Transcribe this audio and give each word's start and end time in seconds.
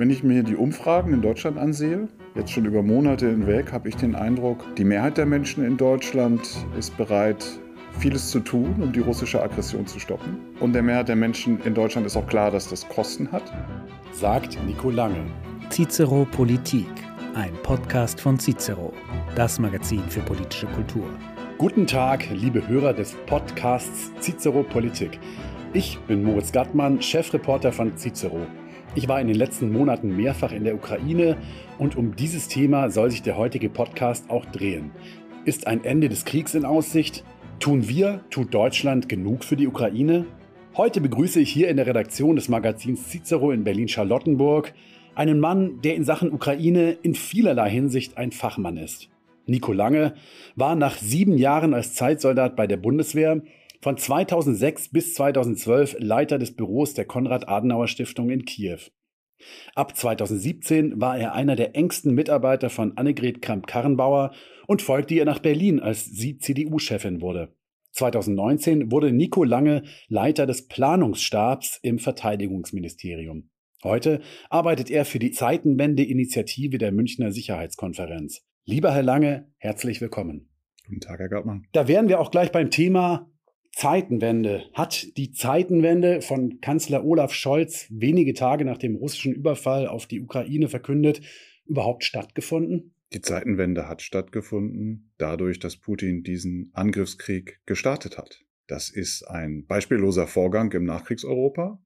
Wenn 0.00 0.08
ich 0.08 0.22
mir 0.22 0.42
die 0.42 0.56
Umfragen 0.56 1.12
in 1.12 1.20
Deutschland 1.20 1.58
ansehe, 1.58 2.08
jetzt 2.34 2.52
schon 2.52 2.64
über 2.64 2.82
Monate 2.82 3.28
hinweg, 3.28 3.70
habe 3.70 3.90
ich 3.90 3.96
den 3.96 4.14
Eindruck, 4.14 4.64
die 4.76 4.84
Mehrheit 4.84 5.18
der 5.18 5.26
Menschen 5.26 5.62
in 5.62 5.76
Deutschland 5.76 6.40
ist 6.78 6.96
bereit, 6.96 7.44
vieles 7.98 8.30
zu 8.30 8.40
tun, 8.40 8.76
um 8.80 8.94
die 8.94 9.00
russische 9.00 9.42
Aggression 9.42 9.86
zu 9.86 10.00
stoppen. 10.00 10.38
Und 10.58 10.72
der 10.72 10.82
Mehrheit 10.82 11.08
der 11.08 11.16
Menschen 11.16 11.60
in 11.66 11.74
Deutschland 11.74 12.06
ist 12.06 12.16
auch 12.16 12.26
klar, 12.26 12.50
dass 12.50 12.70
das 12.70 12.88
Kosten 12.88 13.30
hat. 13.30 13.42
Sagt 14.12 14.58
Nico 14.66 14.88
Lange. 14.88 15.22
Cicero 15.68 16.26
Politik, 16.32 16.88
ein 17.34 17.52
Podcast 17.62 18.22
von 18.22 18.38
Cicero, 18.38 18.94
das 19.36 19.58
Magazin 19.58 20.02
für 20.08 20.20
politische 20.20 20.68
Kultur. 20.68 21.04
Guten 21.58 21.86
Tag, 21.86 22.26
liebe 22.30 22.66
Hörer 22.66 22.94
des 22.94 23.14
Podcasts 23.26 24.10
Cicero 24.18 24.62
Politik. 24.62 25.20
Ich 25.74 25.98
bin 26.08 26.24
Moritz 26.24 26.52
Gattmann, 26.52 27.02
Chefreporter 27.02 27.70
von 27.70 27.94
Cicero. 27.98 28.46
Ich 28.96 29.06
war 29.06 29.20
in 29.20 29.28
den 29.28 29.36
letzten 29.36 29.72
Monaten 29.72 30.16
mehrfach 30.16 30.50
in 30.50 30.64
der 30.64 30.74
Ukraine 30.74 31.36
und 31.78 31.96
um 31.96 32.16
dieses 32.16 32.48
Thema 32.48 32.90
soll 32.90 33.12
sich 33.12 33.22
der 33.22 33.36
heutige 33.36 33.68
Podcast 33.68 34.28
auch 34.28 34.44
drehen. 34.46 34.90
Ist 35.44 35.68
ein 35.68 35.84
Ende 35.84 36.08
des 36.08 36.24
Kriegs 36.24 36.56
in 36.56 36.64
Aussicht? 36.64 37.24
Tun 37.60 37.88
wir, 37.88 38.24
tut 38.30 38.52
Deutschland 38.52 39.08
genug 39.08 39.44
für 39.44 39.56
die 39.56 39.68
Ukraine? 39.68 40.26
Heute 40.76 41.00
begrüße 41.00 41.38
ich 41.38 41.52
hier 41.52 41.68
in 41.68 41.76
der 41.76 41.86
Redaktion 41.86 42.34
des 42.34 42.48
Magazins 42.48 43.08
Cicero 43.08 43.52
in 43.52 43.62
Berlin-Charlottenburg 43.62 44.72
einen 45.14 45.38
Mann, 45.38 45.80
der 45.82 45.94
in 45.94 46.04
Sachen 46.04 46.32
Ukraine 46.32 46.90
in 47.02 47.14
vielerlei 47.14 47.70
Hinsicht 47.70 48.18
ein 48.18 48.32
Fachmann 48.32 48.76
ist. 48.76 49.08
Nico 49.46 49.72
Lange 49.72 50.14
war 50.56 50.74
nach 50.74 50.96
sieben 50.96 51.38
Jahren 51.38 51.74
als 51.74 51.94
Zeitsoldat 51.94 52.56
bei 52.56 52.66
der 52.66 52.76
Bundeswehr 52.76 53.40
von 53.80 53.96
2006 53.96 54.90
bis 54.90 55.14
2012 55.14 55.96
Leiter 55.98 56.38
des 56.38 56.54
Büros 56.54 56.94
der 56.94 57.06
Konrad-Adenauer-Stiftung 57.06 58.30
in 58.30 58.44
Kiew. 58.44 58.78
Ab 59.74 59.96
2017 59.96 61.00
war 61.00 61.18
er 61.18 61.34
einer 61.34 61.56
der 61.56 61.74
engsten 61.74 62.14
Mitarbeiter 62.14 62.68
von 62.68 62.96
Annegret 62.98 63.40
Kramp-Karrenbauer 63.40 64.32
und 64.66 64.82
folgte 64.82 65.14
ihr 65.14 65.24
nach 65.24 65.38
Berlin, 65.38 65.80
als 65.80 66.04
sie 66.04 66.36
CDU-Chefin 66.36 67.22
wurde. 67.22 67.54
2019 67.92 68.92
wurde 68.92 69.12
Nico 69.12 69.44
Lange 69.44 69.82
Leiter 70.08 70.46
des 70.46 70.68
Planungsstabs 70.68 71.80
im 71.82 71.98
Verteidigungsministerium. 71.98 73.50
Heute 73.82 74.20
arbeitet 74.50 74.90
er 74.90 75.06
für 75.06 75.18
die 75.18 75.30
Zeitenwende-Initiative 75.30 76.76
der 76.76 76.92
Münchner 76.92 77.32
Sicherheitskonferenz. 77.32 78.42
Lieber 78.66 78.92
Herr 78.92 79.02
Lange, 79.02 79.50
herzlich 79.56 80.02
willkommen. 80.02 80.50
Guten 80.86 81.00
Tag, 81.00 81.18
Herr 81.18 81.30
Gartmann. 81.30 81.66
Da 81.72 81.88
wären 81.88 82.08
wir 82.08 82.20
auch 82.20 82.30
gleich 82.30 82.52
beim 82.52 82.70
Thema 82.70 83.30
Zeitenwende. 83.72 84.64
Hat 84.74 85.16
die 85.16 85.32
Zeitenwende 85.32 86.22
von 86.22 86.60
Kanzler 86.60 87.04
Olaf 87.04 87.32
Scholz 87.32 87.86
wenige 87.90 88.34
Tage 88.34 88.64
nach 88.64 88.78
dem 88.78 88.96
russischen 88.96 89.32
Überfall 89.32 89.86
auf 89.86 90.06
die 90.06 90.20
Ukraine 90.20 90.68
verkündet 90.68 91.20
überhaupt 91.66 92.04
stattgefunden? 92.04 92.94
Die 93.12 93.20
Zeitenwende 93.20 93.88
hat 93.88 94.02
stattgefunden, 94.02 95.12
dadurch, 95.18 95.58
dass 95.58 95.76
Putin 95.76 96.22
diesen 96.22 96.70
Angriffskrieg 96.74 97.60
gestartet 97.66 98.18
hat. 98.18 98.44
Das 98.66 98.88
ist 98.88 99.24
ein 99.24 99.66
beispielloser 99.66 100.28
Vorgang 100.28 100.70
im 100.72 100.84
Nachkriegseuropa. 100.84 101.82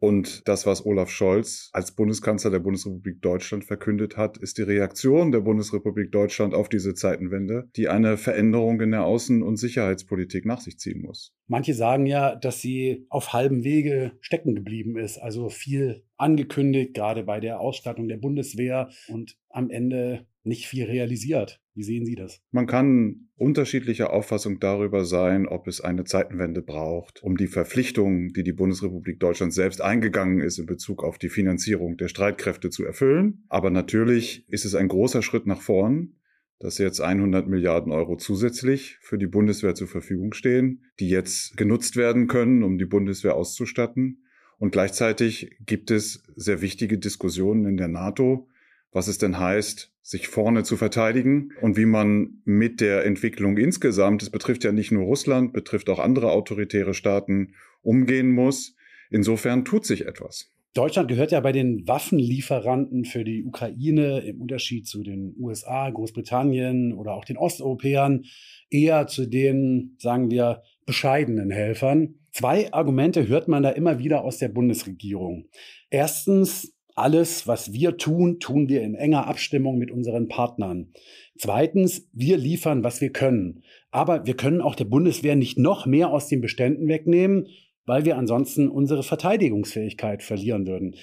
Und 0.00 0.48
das, 0.48 0.64
was 0.64 0.86
Olaf 0.86 1.10
Scholz 1.10 1.68
als 1.74 1.92
Bundeskanzler 1.92 2.50
der 2.50 2.58
Bundesrepublik 2.58 3.20
Deutschland 3.20 3.66
verkündet 3.66 4.16
hat, 4.16 4.38
ist 4.38 4.56
die 4.56 4.62
Reaktion 4.62 5.30
der 5.30 5.40
Bundesrepublik 5.40 6.10
Deutschland 6.10 6.54
auf 6.54 6.70
diese 6.70 6.94
Zeitenwende, 6.94 7.68
die 7.76 7.88
eine 7.88 8.16
Veränderung 8.16 8.80
in 8.80 8.92
der 8.92 9.02
Außen- 9.02 9.42
und 9.42 9.58
Sicherheitspolitik 9.58 10.46
nach 10.46 10.60
sich 10.60 10.78
ziehen 10.78 11.02
muss. 11.02 11.34
Manche 11.48 11.74
sagen 11.74 12.06
ja, 12.06 12.34
dass 12.34 12.62
sie 12.62 13.04
auf 13.10 13.34
halbem 13.34 13.62
Wege 13.62 14.12
stecken 14.22 14.54
geblieben 14.54 14.96
ist, 14.96 15.18
also 15.18 15.50
viel 15.50 16.02
angekündigt, 16.16 16.94
gerade 16.94 17.22
bei 17.22 17.38
der 17.38 17.60
Ausstattung 17.60 18.08
der 18.08 18.16
Bundeswehr 18.16 18.88
und 19.08 19.36
am 19.50 19.68
Ende 19.68 20.26
nicht 20.42 20.66
viel 20.66 20.84
realisiert. 20.84 21.60
Wie 21.74 21.82
sehen 21.82 22.04
Sie 22.04 22.14
das? 22.14 22.40
Man 22.50 22.66
kann 22.66 23.28
unterschiedlicher 23.36 24.12
Auffassung 24.12 24.60
darüber 24.60 25.04
sein, 25.04 25.46
ob 25.46 25.66
es 25.66 25.80
eine 25.80 26.04
Zeitenwende 26.04 26.62
braucht, 26.62 27.22
um 27.22 27.36
die 27.36 27.46
Verpflichtungen, 27.46 28.32
die 28.32 28.42
die 28.42 28.52
Bundesrepublik 28.52 29.20
Deutschland 29.20 29.52
selbst 29.52 29.80
eingegangen 29.80 30.40
ist 30.40 30.58
in 30.58 30.66
Bezug 30.66 31.04
auf 31.04 31.18
die 31.18 31.28
Finanzierung 31.28 31.96
der 31.96 32.08
Streitkräfte 32.08 32.70
zu 32.70 32.84
erfüllen. 32.84 33.44
Aber 33.48 33.70
natürlich 33.70 34.48
ist 34.48 34.64
es 34.64 34.74
ein 34.74 34.88
großer 34.88 35.22
Schritt 35.22 35.46
nach 35.46 35.60
vorn, 35.60 36.16
dass 36.58 36.76
jetzt 36.76 37.00
100 37.00 37.48
Milliarden 37.48 37.90
Euro 37.90 38.16
zusätzlich 38.16 38.98
für 39.00 39.16
die 39.16 39.26
Bundeswehr 39.26 39.74
zur 39.74 39.88
Verfügung 39.88 40.34
stehen, 40.34 40.84
die 41.00 41.08
jetzt 41.08 41.56
genutzt 41.56 41.96
werden 41.96 42.26
können, 42.26 42.62
um 42.62 42.76
die 42.76 42.84
Bundeswehr 42.84 43.34
auszustatten. 43.34 44.24
Und 44.58 44.72
gleichzeitig 44.72 45.56
gibt 45.64 45.90
es 45.90 46.22
sehr 46.36 46.60
wichtige 46.60 46.98
Diskussionen 46.98 47.64
in 47.64 47.78
der 47.78 47.88
NATO, 47.88 48.49
was 48.92 49.08
es 49.08 49.18
denn 49.18 49.38
heißt, 49.38 49.92
sich 50.02 50.28
vorne 50.28 50.64
zu 50.64 50.76
verteidigen 50.76 51.52
und 51.60 51.76
wie 51.76 51.86
man 51.86 52.40
mit 52.44 52.80
der 52.80 53.04
Entwicklung 53.04 53.56
insgesamt, 53.56 54.22
es 54.22 54.30
betrifft 54.30 54.64
ja 54.64 54.72
nicht 54.72 54.90
nur 54.90 55.04
Russland, 55.04 55.52
betrifft 55.52 55.88
auch 55.88 55.98
andere 55.98 56.32
autoritäre 56.32 56.94
Staaten, 56.94 57.54
umgehen 57.82 58.30
muss. 58.30 58.74
Insofern 59.10 59.64
tut 59.64 59.86
sich 59.86 60.06
etwas. 60.06 60.52
Deutschland 60.72 61.08
gehört 61.08 61.32
ja 61.32 61.40
bei 61.40 61.50
den 61.50 61.86
Waffenlieferanten 61.88 63.04
für 63.04 63.24
die 63.24 63.44
Ukraine 63.44 64.20
im 64.20 64.40
Unterschied 64.40 64.86
zu 64.86 65.02
den 65.02 65.34
USA, 65.36 65.90
Großbritannien 65.90 66.92
oder 66.92 67.14
auch 67.14 67.24
den 67.24 67.36
Osteuropäern 67.36 68.24
eher 68.70 69.08
zu 69.08 69.26
den, 69.26 69.96
sagen 69.98 70.30
wir, 70.30 70.62
bescheidenen 70.86 71.50
Helfern. 71.50 72.14
Zwei 72.30 72.72
Argumente 72.72 73.26
hört 73.26 73.48
man 73.48 73.64
da 73.64 73.70
immer 73.70 73.98
wieder 73.98 74.22
aus 74.22 74.38
der 74.38 74.48
Bundesregierung. 74.48 75.48
Erstens, 75.90 76.72
alles, 76.96 77.46
was 77.46 77.72
wir 77.72 77.96
tun, 77.96 78.40
tun 78.40 78.68
wir 78.68 78.82
in 78.82 78.94
enger 78.94 79.26
Abstimmung 79.26 79.78
mit 79.78 79.90
unseren 79.90 80.28
Partnern. 80.28 80.92
Zweitens, 81.38 82.08
wir 82.12 82.36
liefern, 82.36 82.84
was 82.84 83.00
wir 83.00 83.10
können. 83.10 83.62
Aber 83.90 84.26
wir 84.26 84.34
können 84.34 84.60
auch 84.60 84.74
der 84.74 84.84
Bundeswehr 84.84 85.36
nicht 85.36 85.58
noch 85.58 85.86
mehr 85.86 86.10
aus 86.10 86.28
den 86.28 86.40
Beständen 86.40 86.88
wegnehmen, 86.88 87.48
weil 87.86 88.04
wir 88.04 88.16
ansonsten 88.16 88.68
unsere 88.68 89.02
Verteidigungsfähigkeit 89.02 90.22
verlieren 90.22 90.66
würden. 90.66 90.96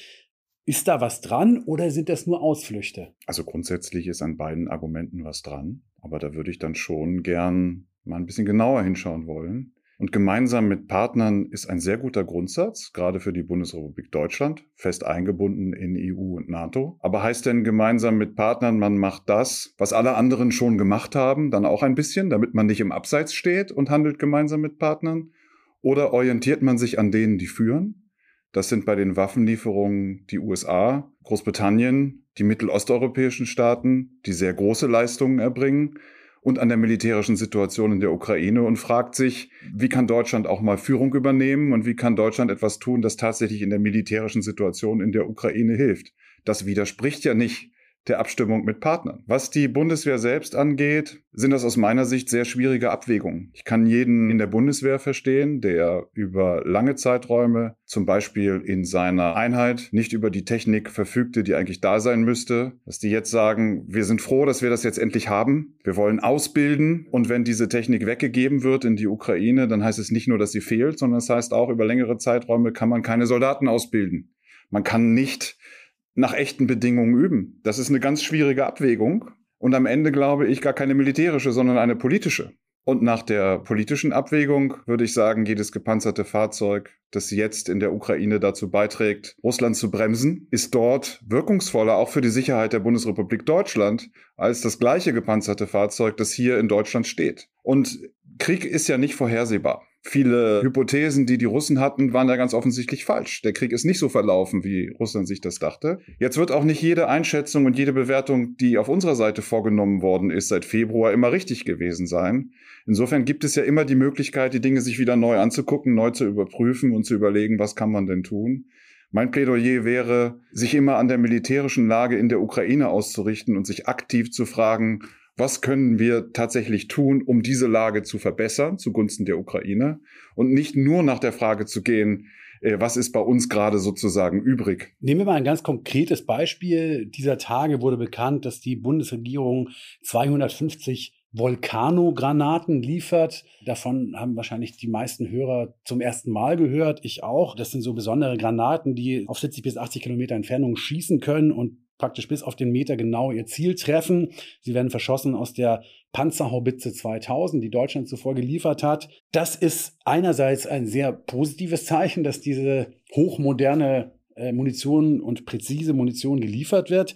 Ist 0.66 0.88
da 0.88 1.00
was 1.00 1.22
dran 1.22 1.64
oder 1.66 1.90
sind 1.92 2.10
das 2.10 2.28
nur 2.28 2.42
Ausflüchte? 2.42 3.14
Also 3.26 3.44
grundsätzlich 3.44 4.06
ist 4.08 4.22
an 4.22 4.38
beiden 4.38 4.68
Argumenten 4.68 5.24
was 5.24 5.42
dran, 5.42 5.84
aber 6.02 6.20
da 6.20 6.34
würde 6.34 6.52
ich 6.52 6.60
dann 6.60 6.76
schon 6.76 7.24
gern 7.24 7.88
mal 8.04 8.18
ein 8.18 8.26
bisschen 8.26 8.46
genauer 8.46 8.84
hinschauen 8.84 9.28
wollen. 9.28 9.74
Und 10.00 10.12
gemeinsam 10.12 10.68
mit 10.68 10.88
Partnern 10.88 11.48
ist 11.48 11.68
ein 11.68 11.80
sehr 11.80 11.98
guter 11.98 12.24
Grundsatz, 12.24 12.94
gerade 12.94 13.20
für 13.20 13.34
die 13.34 13.42
Bundesrepublik 13.42 14.12
Deutschland, 14.12 14.64
fest 14.76 15.04
eingebunden 15.04 15.74
in 15.74 15.98
EU 15.98 16.36
und 16.36 16.50
NATO. 16.50 17.00
Aber 17.02 17.24
heißt 17.24 17.48
denn 17.48 17.64
gemeinsam 17.64 18.20
mit 18.20 18.36
Partnern, 18.36 18.78
man 18.78 19.00
macht 19.00 19.24
das, 19.28 19.74
was 19.80 19.94
alle 19.94 20.14
anderen 20.14 20.52
schon 20.52 20.78
gemacht 20.78 21.16
haben, 21.16 21.50
dann 21.50 21.66
auch 21.66 21.82
ein 21.82 21.96
bisschen, 21.96 22.30
damit 22.30 22.54
man 22.54 22.68
nicht 22.68 22.80
im 22.80 22.92
Abseits 22.92 23.34
steht 23.34 23.72
und 23.72 23.90
handelt 23.90 24.20
gemeinsam 24.20 24.62
mit 24.62 24.78
Partnern? 24.78 25.32
Oder 25.82 26.14
orientiert 26.14 26.62
man 26.62 26.78
sich 26.78 27.00
an 27.00 27.12
denen, 27.12 27.40
die 27.40 27.48
führen? 27.48 28.12
Das 28.52 28.70
sind 28.70 28.86
bei 28.86 28.96
den 28.96 29.16
Waffenlieferungen 29.16 30.28
die 30.30 30.40
USA, 30.40 31.12
Großbritannien, 31.24 32.28
die 32.38 32.44
mittelosteuropäischen 32.44 33.48
Staaten, 33.48 34.20
die 34.28 34.34
sehr 34.34 34.54
große 34.54 34.86
Leistungen 34.86 35.40
erbringen 35.40 35.98
und 36.42 36.60
an 36.60 36.70
der 36.70 36.78
militärischen 36.78 37.36
Situation 37.36 37.92
in 37.92 38.00
der 38.00 38.12
Ukraine 38.12 38.64
und 38.64 38.78
fragt 38.78 39.16
sich, 39.16 39.52
wie 39.74 39.90
kann 39.90 40.08
Deutschland 40.08 40.48
auch 40.48 40.62
mal 40.62 40.78
Führung 40.78 41.14
übernehmen 41.14 41.74
und 41.74 41.86
wie 41.86 41.96
kann 41.96 42.16
Deutschland 42.16 42.52
etwas 42.52 42.80
tun, 42.80 43.02
das 43.02 43.18
tatsächlich 43.18 43.62
in 43.62 43.70
der 43.70 43.80
militärischen 43.80 44.42
Situation 44.42 45.02
in 45.02 45.12
der 45.12 45.30
Ukraine 45.30 45.76
hilft. 45.76 46.14
Das 46.46 46.66
widerspricht 46.66 47.24
ja 47.24 47.34
nicht 47.34 47.72
der 48.10 48.20
Abstimmung 48.20 48.66
mit 48.66 48.80
Partnern. 48.80 49.24
Was 49.28 49.50
die 49.50 49.68
Bundeswehr 49.68 50.18
selbst 50.18 50.56
angeht, 50.56 51.22
sind 51.34 51.52
das 51.52 51.64
aus 51.64 51.78
meiner 51.78 52.06
Sicht 52.06 52.30
sehr 52.30 52.46
schwierige 52.46 52.92
Abwägungen. 52.92 53.52
Ich 53.54 53.64
kann 53.64 53.86
jeden 53.86 54.30
in 54.30 54.38
der 54.38 54.48
Bundeswehr 54.48 54.98
verstehen, 54.98 55.62
der 55.62 56.08
über 56.14 56.64
lange 56.66 56.96
Zeiträume, 56.96 57.76
zum 57.86 58.06
Beispiel 58.06 58.62
in 58.66 58.84
seiner 58.84 59.36
Einheit, 59.36 59.90
nicht 59.92 60.14
über 60.14 60.30
die 60.30 60.46
Technik 60.46 60.90
verfügte, 60.90 61.44
die 61.44 61.54
eigentlich 61.54 61.80
da 61.80 62.00
sein 62.00 62.24
müsste, 62.24 62.74
dass 62.86 63.00
die 63.00 63.10
jetzt 63.10 63.30
sagen, 63.30 63.86
wir 63.88 64.04
sind 64.04 64.22
froh, 64.22 64.46
dass 64.46 64.62
wir 64.62 64.70
das 64.70 64.84
jetzt 64.84 64.98
endlich 64.98 65.30
haben. 65.30 65.78
Wir 65.84 65.96
wollen 65.96 66.20
ausbilden 66.20 67.08
und 67.12 67.30
wenn 67.30 67.44
diese 67.44 67.70
Technik 67.70 68.06
weggegeben 68.06 68.64
wird 68.64 68.84
in 68.84 68.96
die 68.96 69.08
Ukraine, 69.08 69.68
dann 69.68 69.84
heißt 69.84 70.00
es 70.00 70.12
nicht 70.12 70.28
nur, 70.28 70.38
dass 70.38 70.52
sie 70.52 70.62
fehlt, 70.62 70.98
sondern 70.98 71.20
es 71.20 71.28
das 71.28 71.36
heißt 71.36 71.54
auch, 71.54 71.70
über 71.70 71.86
längere 71.86 72.18
Zeiträume 72.18 72.72
kann 72.72 72.90
man 72.90 73.04
keine 73.04 73.28
Soldaten 73.28 73.68
ausbilden. 73.68 74.34
Man 74.70 74.84
kann 74.84 75.14
nicht 75.14 75.57
nach 76.18 76.34
echten 76.34 76.68
Bedingungen 76.68 77.16
üben. 77.16 77.62
Das 77.64 77.80
ist 77.80 77.90
eine 77.90 78.00
ganz 78.00 78.24
schwierige 78.24 78.66
Abwägung 78.66 79.32
und 79.60 79.74
am 79.76 79.86
Ende 79.86 80.12
glaube 80.12 80.48
ich 80.48 80.62
gar 80.62 80.74
keine 80.74 80.96
militärische, 80.96 81.52
sondern 81.52 81.78
eine 81.78 81.96
politische. 81.96 82.54
Und 82.84 83.04
nach 83.04 83.22
der 83.22 83.60
politischen 83.60 84.14
Abwägung 84.14 84.76
würde 84.86 85.04
ich 85.04 85.14
sagen, 85.14 85.46
jedes 85.46 85.74
gepanzerte 85.74 86.24
Fahrzeug, 86.24 86.98
das 87.12 87.32
jetzt 87.32 87.68
in 87.68 87.82
der 87.82 87.94
Ukraine 87.94 88.40
dazu 88.40 88.72
beiträgt, 88.72 89.36
Russland 89.44 89.76
zu 89.76 89.92
bremsen, 89.92 90.48
ist 90.52 90.74
dort 90.74 91.22
wirkungsvoller 91.28 91.98
auch 91.98 92.10
für 92.10 92.22
die 92.22 92.30
Sicherheit 92.30 92.72
der 92.72 92.80
Bundesrepublik 92.80 93.46
Deutschland 93.46 94.10
als 94.38 94.62
das 94.62 94.80
gleiche 94.80 95.12
gepanzerte 95.12 95.68
Fahrzeug, 95.68 96.16
das 96.16 96.32
hier 96.32 96.60
in 96.60 96.70
Deutschland 96.70 97.06
steht. 97.06 97.50
Und 97.62 98.00
Krieg 98.40 98.64
ist 98.64 98.88
ja 98.88 98.98
nicht 98.98 99.16
vorhersehbar. 99.16 99.84
Viele 100.10 100.62
Hypothesen, 100.64 101.26
die 101.26 101.38
die 101.38 101.44
Russen 101.44 101.82
hatten, 101.82 102.14
waren 102.14 102.30
ja 102.30 102.38
ganz 102.38 102.54
offensichtlich 102.54 103.04
falsch. 103.04 103.42
Der 103.42 103.52
Krieg 103.52 103.74
ist 103.74 103.84
nicht 103.84 104.00
so 104.00 104.08
verlaufen, 104.08 104.64
wie 104.64 104.88
Russland 104.98 105.28
sich 105.28 105.42
das 105.42 105.60
dachte. 105.60 106.00
Jetzt 106.18 106.38
wird 106.38 106.50
auch 106.50 106.64
nicht 106.64 106.82
jede 106.82 107.10
Einschätzung 107.10 107.66
und 107.66 107.78
jede 107.78 107.92
Bewertung, 107.92 108.56
die 108.56 108.78
auf 108.78 108.88
unserer 108.88 109.16
Seite 109.16 109.42
vorgenommen 109.42 110.02
worden 110.02 110.32
ist 110.32 110.48
seit 110.48 110.64
Februar, 110.64 111.12
immer 111.12 111.34
richtig 111.34 111.66
gewesen 111.66 112.08
sein. 112.08 112.52
Insofern 112.86 113.26
gibt 113.26 113.44
es 113.44 113.56
ja 113.56 113.64
immer 113.64 113.84
die 113.84 113.96
Möglichkeit, 113.96 114.54
die 114.54 114.62
Dinge 114.62 114.80
sich 114.80 114.98
wieder 114.98 115.18
neu 115.18 115.40
anzugucken, 115.40 115.94
neu 115.94 116.12
zu 116.12 116.26
überprüfen 116.26 116.94
und 116.94 117.04
zu 117.04 117.14
überlegen, 117.14 117.60
was 117.60 117.76
kann 117.76 117.92
man 117.92 118.06
denn 118.06 118.24
tun. 118.24 118.68
Mein 119.12 119.32
Plädoyer 119.32 119.84
wäre, 119.84 120.40
sich 120.52 120.74
immer 120.74 120.96
an 120.96 121.10
der 121.10 121.18
militärischen 121.18 121.90
Lage 121.90 122.18
in 122.18 122.30
der 122.30 122.40
Ukraine 122.40 122.88
auszurichten 122.88 123.58
und 123.58 123.68
sich 123.68 123.90
aktiv 123.90 124.32
zu 124.32 124.46
fragen, 124.46 125.02
was 125.38 125.62
können 125.62 126.00
wir 126.00 126.34
tatsächlich 126.34 126.88
tun, 126.88 127.22
um 127.26 127.44
diese 127.44 127.68
Lage 127.68 128.04
zu 128.04 128.18
verbessern 128.18 128.78
zugunsten 128.78 129.26
der 129.26 129.38
Ukraine 129.38 130.00
und 130.36 130.52
nicht 130.52 130.76
nur 130.76 131.04
nach 131.04 131.20
der 131.20 131.32
Frage 131.32 131.66
zu 131.66 131.84
gehen, 131.84 132.28
äh, 132.62 132.78
was 132.80 132.98
ist 132.98 133.12
bei 133.12 133.20
uns 133.20 133.50
gerade 133.50 133.80
sozusagen 133.80 134.42
übrig. 134.42 134.96
Nehmen 135.00 135.22
wir 135.22 135.26
mal 135.26 135.36
ein 135.36 135.44
ganz 135.44 135.64
konkretes 135.64 136.26
Beispiel. 136.26 137.06
Dieser 137.06 137.38
Tage 137.38 137.82
wurde 137.82 137.98
bekannt, 137.98 138.46
dass 138.46 138.60
die 138.60 138.76
Bundesregierung 138.76 139.70
250 140.04 141.14
Volcano-Granaten 141.34 142.82
liefert. 142.82 143.44
Davon 143.66 144.16
haben 144.16 144.36
wahrscheinlich 144.36 144.78
die 144.78 144.88
meisten 144.88 145.30
Hörer 145.30 145.76
zum 145.84 146.02
ersten 146.02 146.32
Mal 146.32 146.58
gehört. 146.58 147.02
Ich 147.04 147.24
auch. 147.24 147.56
Das 147.56 147.72
sind 147.72 147.82
so 147.82 147.94
besondere 147.94 148.38
Granaten, 148.38 148.96
die 148.96 149.28
auf 149.28 149.40
70 149.40 149.62
bis 149.62 149.78
80 149.78 150.02
Kilometer 150.02 150.36
Entfernung 150.36 150.76
schießen 150.76 151.20
können 151.20 151.52
und 151.52 151.78
praktisch 151.98 152.28
bis 152.28 152.44
auf 152.44 152.56
den 152.56 152.72
Meter 152.72 152.96
genau 152.96 153.32
ihr 153.32 153.46
Ziel 153.46 153.76
treffen. 153.76 154.30
Sie 154.62 154.74
werden 154.74 154.90
verschossen 154.90 155.36
aus 155.36 155.54
der 155.54 155.84
Panzerhaubitze 156.12 156.94
2000, 156.94 157.64
die 157.64 157.70
Deutschland 157.70 158.08
zuvor 158.08 158.36
geliefert 158.36 158.84
hat. 158.84 159.10
Das 159.32 159.56
ist 159.56 159.98
einerseits 160.06 160.68
ein 160.68 160.88
sehr 160.88 161.12
positives 161.12 161.86
Zeichen, 161.86 162.24
dass 162.24 162.42
diese 162.42 162.92
hochmoderne 163.16 164.14
äh, 164.36 164.52
Munition 164.52 165.22
und 165.22 165.46
präzise 165.46 165.94
Munition 165.94 166.40
geliefert 166.40 166.90
wird. 166.90 167.16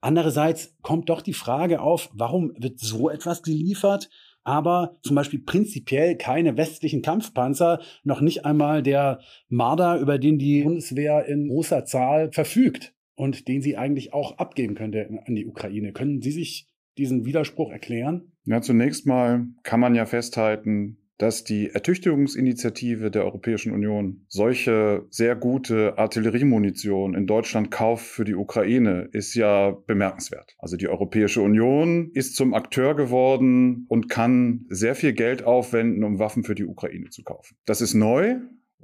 Andererseits 0.00 0.76
kommt 0.82 1.10
doch 1.10 1.20
die 1.20 1.34
Frage 1.34 1.80
auf, 1.80 2.10
warum 2.14 2.52
wird 2.58 2.78
so 2.78 3.10
etwas 3.10 3.42
geliefert? 3.42 4.08
aber 4.42 4.96
zum 5.02 5.16
Beispiel 5.16 5.40
prinzipiell 5.40 6.16
keine 6.16 6.56
westlichen 6.56 7.02
Kampfpanzer, 7.02 7.78
noch 8.04 8.22
nicht 8.22 8.46
einmal 8.46 8.82
der 8.82 9.20
Marder, 9.50 9.98
über 9.98 10.18
den 10.18 10.38
die 10.38 10.62
Bundeswehr 10.62 11.26
in 11.26 11.48
großer 11.48 11.84
Zahl 11.84 12.32
verfügt 12.32 12.94
und 13.20 13.48
den 13.48 13.60
sie 13.60 13.76
eigentlich 13.76 14.14
auch 14.14 14.38
abgeben 14.38 14.74
könnte 14.74 15.06
an 15.26 15.34
die 15.34 15.44
Ukraine. 15.44 15.92
Können 15.92 16.22
Sie 16.22 16.32
sich 16.32 16.70
diesen 16.96 17.26
Widerspruch 17.26 17.70
erklären? 17.70 18.32
Ja, 18.46 18.62
zunächst 18.62 19.06
mal 19.06 19.46
kann 19.62 19.78
man 19.78 19.94
ja 19.94 20.06
festhalten, 20.06 20.96
dass 21.18 21.44
die 21.44 21.68
Ertüchtigungsinitiative 21.68 23.10
der 23.10 23.26
Europäischen 23.26 23.74
Union 23.74 24.24
solche 24.28 25.04
sehr 25.10 25.36
gute 25.36 25.98
Artilleriemunition 25.98 27.14
in 27.14 27.26
Deutschland 27.26 27.70
kauft 27.70 28.06
für 28.06 28.24
die 28.24 28.34
Ukraine, 28.34 29.10
ist 29.12 29.34
ja 29.34 29.70
bemerkenswert. 29.86 30.56
Also 30.58 30.78
die 30.78 30.88
Europäische 30.88 31.42
Union 31.42 32.10
ist 32.14 32.36
zum 32.36 32.54
Akteur 32.54 32.96
geworden 32.96 33.84
und 33.88 34.08
kann 34.08 34.64
sehr 34.70 34.94
viel 34.94 35.12
Geld 35.12 35.44
aufwenden, 35.44 36.04
um 36.04 36.18
Waffen 36.18 36.42
für 36.42 36.54
die 36.54 36.64
Ukraine 36.64 37.10
zu 37.10 37.22
kaufen. 37.22 37.58
Das 37.66 37.82
ist 37.82 37.92
neu. 37.92 38.36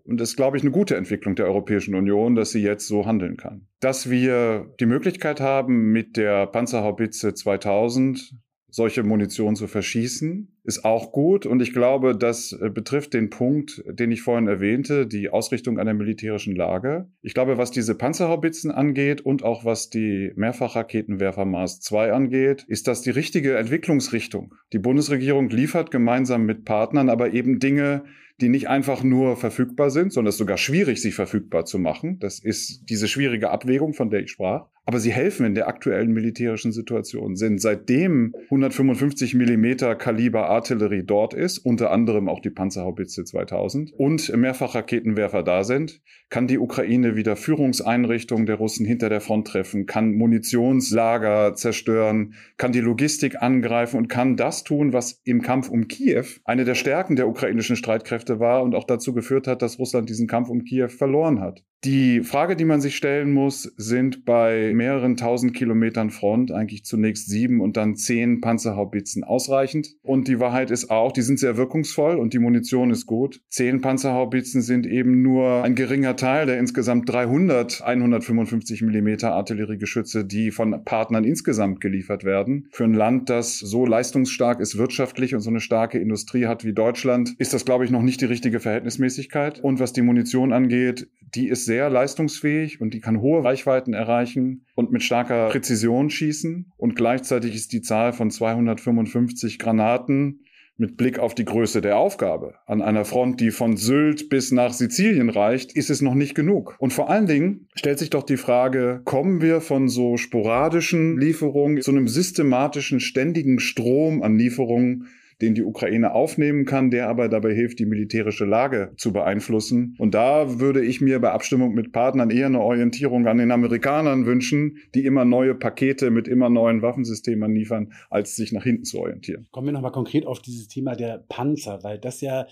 Und 0.04 0.20
das 0.20 0.30
ist, 0.30 0.36
glaube 0.36 0.56
ich, 0.56 0.62
eine 0.62 0.70
gute 0.72 0.96
Entwicklung 0.96 1.34
der 1.34 1.46
Europäischen 1.46 1.94
Union, 1.94 2.34
dass 2.34 2.50
sie 2.50 2.62
jetzt 2.62 2.86
so 2.86 3.06
handeln 3.06 3.36
kann. 3.36 3.66
Dass 3.80 4.08
wir 4.08 4.72
die 4.78 4.86
Möglichkeit 4.86 5.40
haben, 5.40 5.92
mit 5.92 6.16
der 6.16 6.46
Panzerhaubitze 6.46 7.34
2000 7.34 8.34
solche 8.76 9.02
Munition 9.02 9.56
zu 9.56 9.68
verschießen, 9.68 10.48
ist 10.64 10.84
auch 10.84 11.10
gut. 11.10 11.46
Und 11.46 11.62
ich 11.62 11.72
glaube, 11.72 12.14
das 12.14 12.52
äh, 12.52 12.68
betrifft 12.68 13.14
den 13.14 13.30
Punkt, 13.30 13.82
den 13.88 14.10
ich 14.10 14.20
vorhin 14.20 14.48
erwähnte, 14.48 15.06
die 15.06 15.30
Ausrichtung 15.30 15.78
einer 15.78 15.94
militärischen 15.94 16.54
Lage. 16.54 17.08
Ich 17.22 17.32
glaube, 17.32 17.56
was 17.56 17.70
diese 17.70 17.94
Panzerhaubitzen 17.94 18.70
angeht 18.70 19.22
und 19.22 19.42
auch 19.42 19.64
was 19.64 19.88
die 19.88 20.30
Mehrfachraketenwerfer 20.36 21.46
Mars 21.46 21.80
2 21.80 22.12
angeht, 22.12 22.66
ist 22.68 22.86
das 22.86 23.00
die 23.00 23.10
richtige 23.10 23.56
Entwicklungsrichtung. 23.56 24.52
Die 24.74 24.78
Bundesregierung 24.78 25.48
liefert 25.48 25.90
gemeinsam 25.90 26.44
mit 26.44 26.66
Partnern 26.66 27.08
aber 27.08 27.32
eben 27.32 27.58
Dinge, 27.58 28.04
die 28.42 28.50
nicht 28.50 28.68
einfach 28.68 29.02
nur 29.02 29.38
verfügbar 29.38 29.88
sind, 29.88 30.12
sondern 30.12 30.28
es 30.28 30.34
ist 30.34 30.40
sogar 30.40 30.58
schwierig, 30.58 31.00
sie 31.00 31.12
verfügbar 31.12 31.64
zu 31.64 31.78
machen. 31.78 32.18
Das 32.18 32.38
ist 32.40 32.90
diese 32.90 33.08
schwierige 33.08 33.50
Abwägung, 33.50 33.94
von 33.94 34.10
der 34.10 34.20
ich 34.20 34.32
sprach. 34.32 34.68
Aber 34.88 35.00
sie 35.00 35.12
helfen 35.12 35.44
in 35.44 35.56
der 35.56 35.66
aktuellen 35.66 36.12
militärischen 36.12 36.70
Situation, 36.70 37.34
sind 37.34 37.60
seitdem 37.60 38.32
155 38.44 39.34
Millimeter 39.34 39.96
Kaliber 39.96 40.48
Artillerie 40.48 41.02
dort 41.02 41.34
ist, 41.34 41.58
unter 41.58 41.90
anderem 41.90 42.28
auch 42.28 42.38
die 42.38 42.50
Panzerhaubitze 42.50 43.24
2000 43.24 43.92
und 43.94 44.34
Mehrfachraketenwerfer 44.34 45.42
da 45.42 45.64
sind, 45.64 46.00
kann 46.30 46.46
die 46.46 46.60
Ukraine 46.60 47.16
wieder 47.16 47.34
Führungseinrichtungen 47.34 48.46
der 48.46 48.56
Russen 48.56 48.86
hinter 48.86 49.08
der 49.08 49.20
Front 49.20 49.48
treffen, 49.48 49.86
kann 49.86 50.14
Munitionslager 50.14 51.56
zerstören, 51.56 52.34
kann 52.56 52.70
die 52.70 52.80
Logistik 52.80 53.42
angreifen 53.42 53.96
und 53.96 54.06
kann 54.06 54.36
das 54.36 54.62
tun, 54.62 54.92
was 54.92 55.20
im 55.24 55.42
Kampf 55.42 55.68
um 55.68 55.88
Kiew 55.88 56.26
eine 56.44 56.64
der 56.64 56.76
Stärken 56.76 57.16
der 57.16 57.26
ukrainischen 57.26 57.74
Streitkräfte 57.74 58.38
war 58.38 58.62
und 58.62 58.76
auch 58.76 58.84
dazu 58.84 59.12
geführt 59.12 59.48
hat, 59.48 59.62
dass 59.62 59.80
Russland 59.80 60.08
diesen 60.08 60.28
Kampf 60.28 60.48
um 60.48 60.62
Kiew 60.62 60.90
verloren 60.90 61.40
hat. 61.40 61.64
Die 61.84 62.22
Frage, 62.22 62.56
die 62.56 62.64
man 62.64 62.80
sich 62.80 62.96
stellen 62.96 63.32
muss, 63.32 63.62
sind 63.76 64.24
bei 64.24 64.72
mehreren 64.74 65.16
tausend 65.16 65.54
Kilometern 65.54 66.10
Front 66.10 66.50
eigentlich 66.50 66.84
zunächst 66.84 67.28
sieben 67.28 67.60
und 67.60 67.76
dann 67.76 67.96
zehn 67.96 68.40
Panzerhaubitzen 68.40 69.22
ausreichend. 69.22 69.94
Und 70.02 70.26
die 70.26 70.40
Wahrheit 70.40 70.70
ist 70.70 70.90
auch, 70.90 71.12
die 71.12 71.22
sind 71.22 71.38
sehr 71.38 71.56
wirkungsvoll 71.56 72.16
und 72.16 72.32
die 72.32 72.38
Munition 72.38 72.90
ist 72.90 73.06
gut. 73.06 73.40
Zehn 73.50 73.82
Panzerhaubitzen 73.82 74.62
sind 74.62 74.86
eben 74.86 75.22
nur 75.22 75.62
ein 75.62 75.74
geringer 75.74 76.16
Teil 76.16 76.46
der 76.46 76.58
insgesamt 76.58 77.08
300 77.08 77.82
155 77.82 78.82
Millimeter 78.82 79.32
Artilleriegeschütze, 79.32 80.24
die 80.24 80.50
von 80.50 80.84
Partnern 80.84 81.24
insgesamt 81.24 81.80
geliefert 81.80 82.24
werden. 82.24 82.68
Für 82.72 82.84
ein 82.84 82.94
Land, 82.94 83.30
das 83.30 83.58
so 83.58 83.86
leistungsstark 83.86 84.60
ist 84.60 84.78
wirtschaftlich 84.78 85.34
und 85.34 85.40
so 85.40 85.50
eine 85.50 85.60
starke 85.60 85.98
Industrie 85.98 86.46
hat 86.46 86.64
wie 86.64 86.72
Deutschland, 86.72 87.34
ist 87.38 87.54
das, 87.54 87.64
glaube 87.64 87.84
ich, 87.84 87.90
noch 87.90 88.02
nicht 88.02 88.20
die 88.20 88.26
richtige 88.26 88.60
Verhältnismäßigkeit. 88.60 89.60
Und 89.60 89.78
was 89.78 89.92
die 89.92 90.02
Munition 90.02 90.52
angeht, 90.52 91.08
die 91.34 91.48
ist 91.48 91.64
sehr 91.64 91.90
leistungsfähig 91.90 92.80
und 92.80 92.94
die 92.94 93.00
kann 93.00 93.20
hohe 93.20 93.42
Reichweiten 93.42 93.94
erreichen 93.94 94.64
und 94.74 94.92
mit 94.92 95.02
starker 95.02 95.48
Präzision 95.48 96.10
schießen. 96.10 96.72
Und 96.76 96.96
gleichzeitig 96.96 97.54
ist 97.54 97.72
die 97.72 97.82
Zahl 97.82 98.12
von 98.12 98.30
255 98.30 99.58
Granaten 99.58 100.40
mit 100.78 100.96
Blick 100.96 101.18
auf 101.18 101.34
die 101.34 101.44
Größe 101.44 101.80
der 101.80 101.96
Aufgabe 101.96 102.54
an 102.66 102.82
einer 102.82 103.04
Front, 103.04 103.40
die 103.40 103.50
von 103.50 103.76
Sylt 103.76 104.28
bis 104.28 104.52
nach 104.52 104.72
Sizilien 104.72 105.30
reicht, 105.30 105.72
ist 105.72 105.90
es 105.90 106.02
noch 106.02 106.14
nicht 106.14 106.34
genug. 106.34 106.76
Und 106.78 106.92
vor 106.92 107.08
allen 107.08 107.26
Dingen 107.26 107.68
stellt 107.74 107.98
sich 107.98 108.10
doch 108.10 108.22
die 108.22 108.36
Frage, 108.36 109.00
kommen 109.04 109.40
wir 109.40 109.60
von 109.60 109.88
so 109.88 110.16
sporadischen 110.16 111.18
Lieferungen 111.18 111.80
zu 111.80 111.90
einem 111.90 112.08
systematischen, 112.08 113.00
ständigen 113.00 113.58
Strom 113.58 114.22
an 114.22 114.36
Lieferungen, 114.36 115.06
den 115.40 115.54
die 115.54 115.62
Ukraine 115.62 116.12
aufnehmen 116.12 116.64
kann, 116.64 116.90
der 116.90 117.08
aber 117.08 117.28
dabei 117.28 117.54
hilft, 117.54 117.78
die 117.78 117.86
militärische 117.86 118.44
Lage 118.44 118.92
zu 118.96 119.12
beeinflussen. 119.12 119.94
Und 119.98 120.14
da 120.14 120.58
würde 120.58 120.84
ich 120.84 121.00
mir 121.00 121.20
bei 121.20 121.32
Abstimmung 121.32 121.74
mit 121.74 121.92
Partnern 121.92 122.30
eher 122.30 122.46
eine 122.46 122.60
Orientierung 122.60 123.26
an 123.26 123.38
den 123.38 123.50
Amerikanern 123.50 124.26
wünschen, 124.26 124.78
die 124.94 125.04
immer 125.04 125.24
neue 125.24 125.54
Pakete 125.54 126.10
mit 126.10 126.26
immer 126.28 126.48
neuen 126.48 126.82
Waffensystemen 126.82 127.54
liefern, 127.54 127.92
als 128.08 128.36
sich 128.36 128.52
nach 128.52 128.64
hinten 128.64 128.84
zu 128.84 128.98
orientieren. 128.98 129.46
Kommen 129.50 129.66
wir 129.66 129.72
nochmal 129.72 129.92
konkret 129.92 130.26
auf 130.26 130.40
dieses 130.40 130.68
Thema 130.68 130.96
der 130.96 131.24
Panzer, 131.28 131.82
weil 131.82 131.98
das 131.98 132.20
ja 132.20 132.46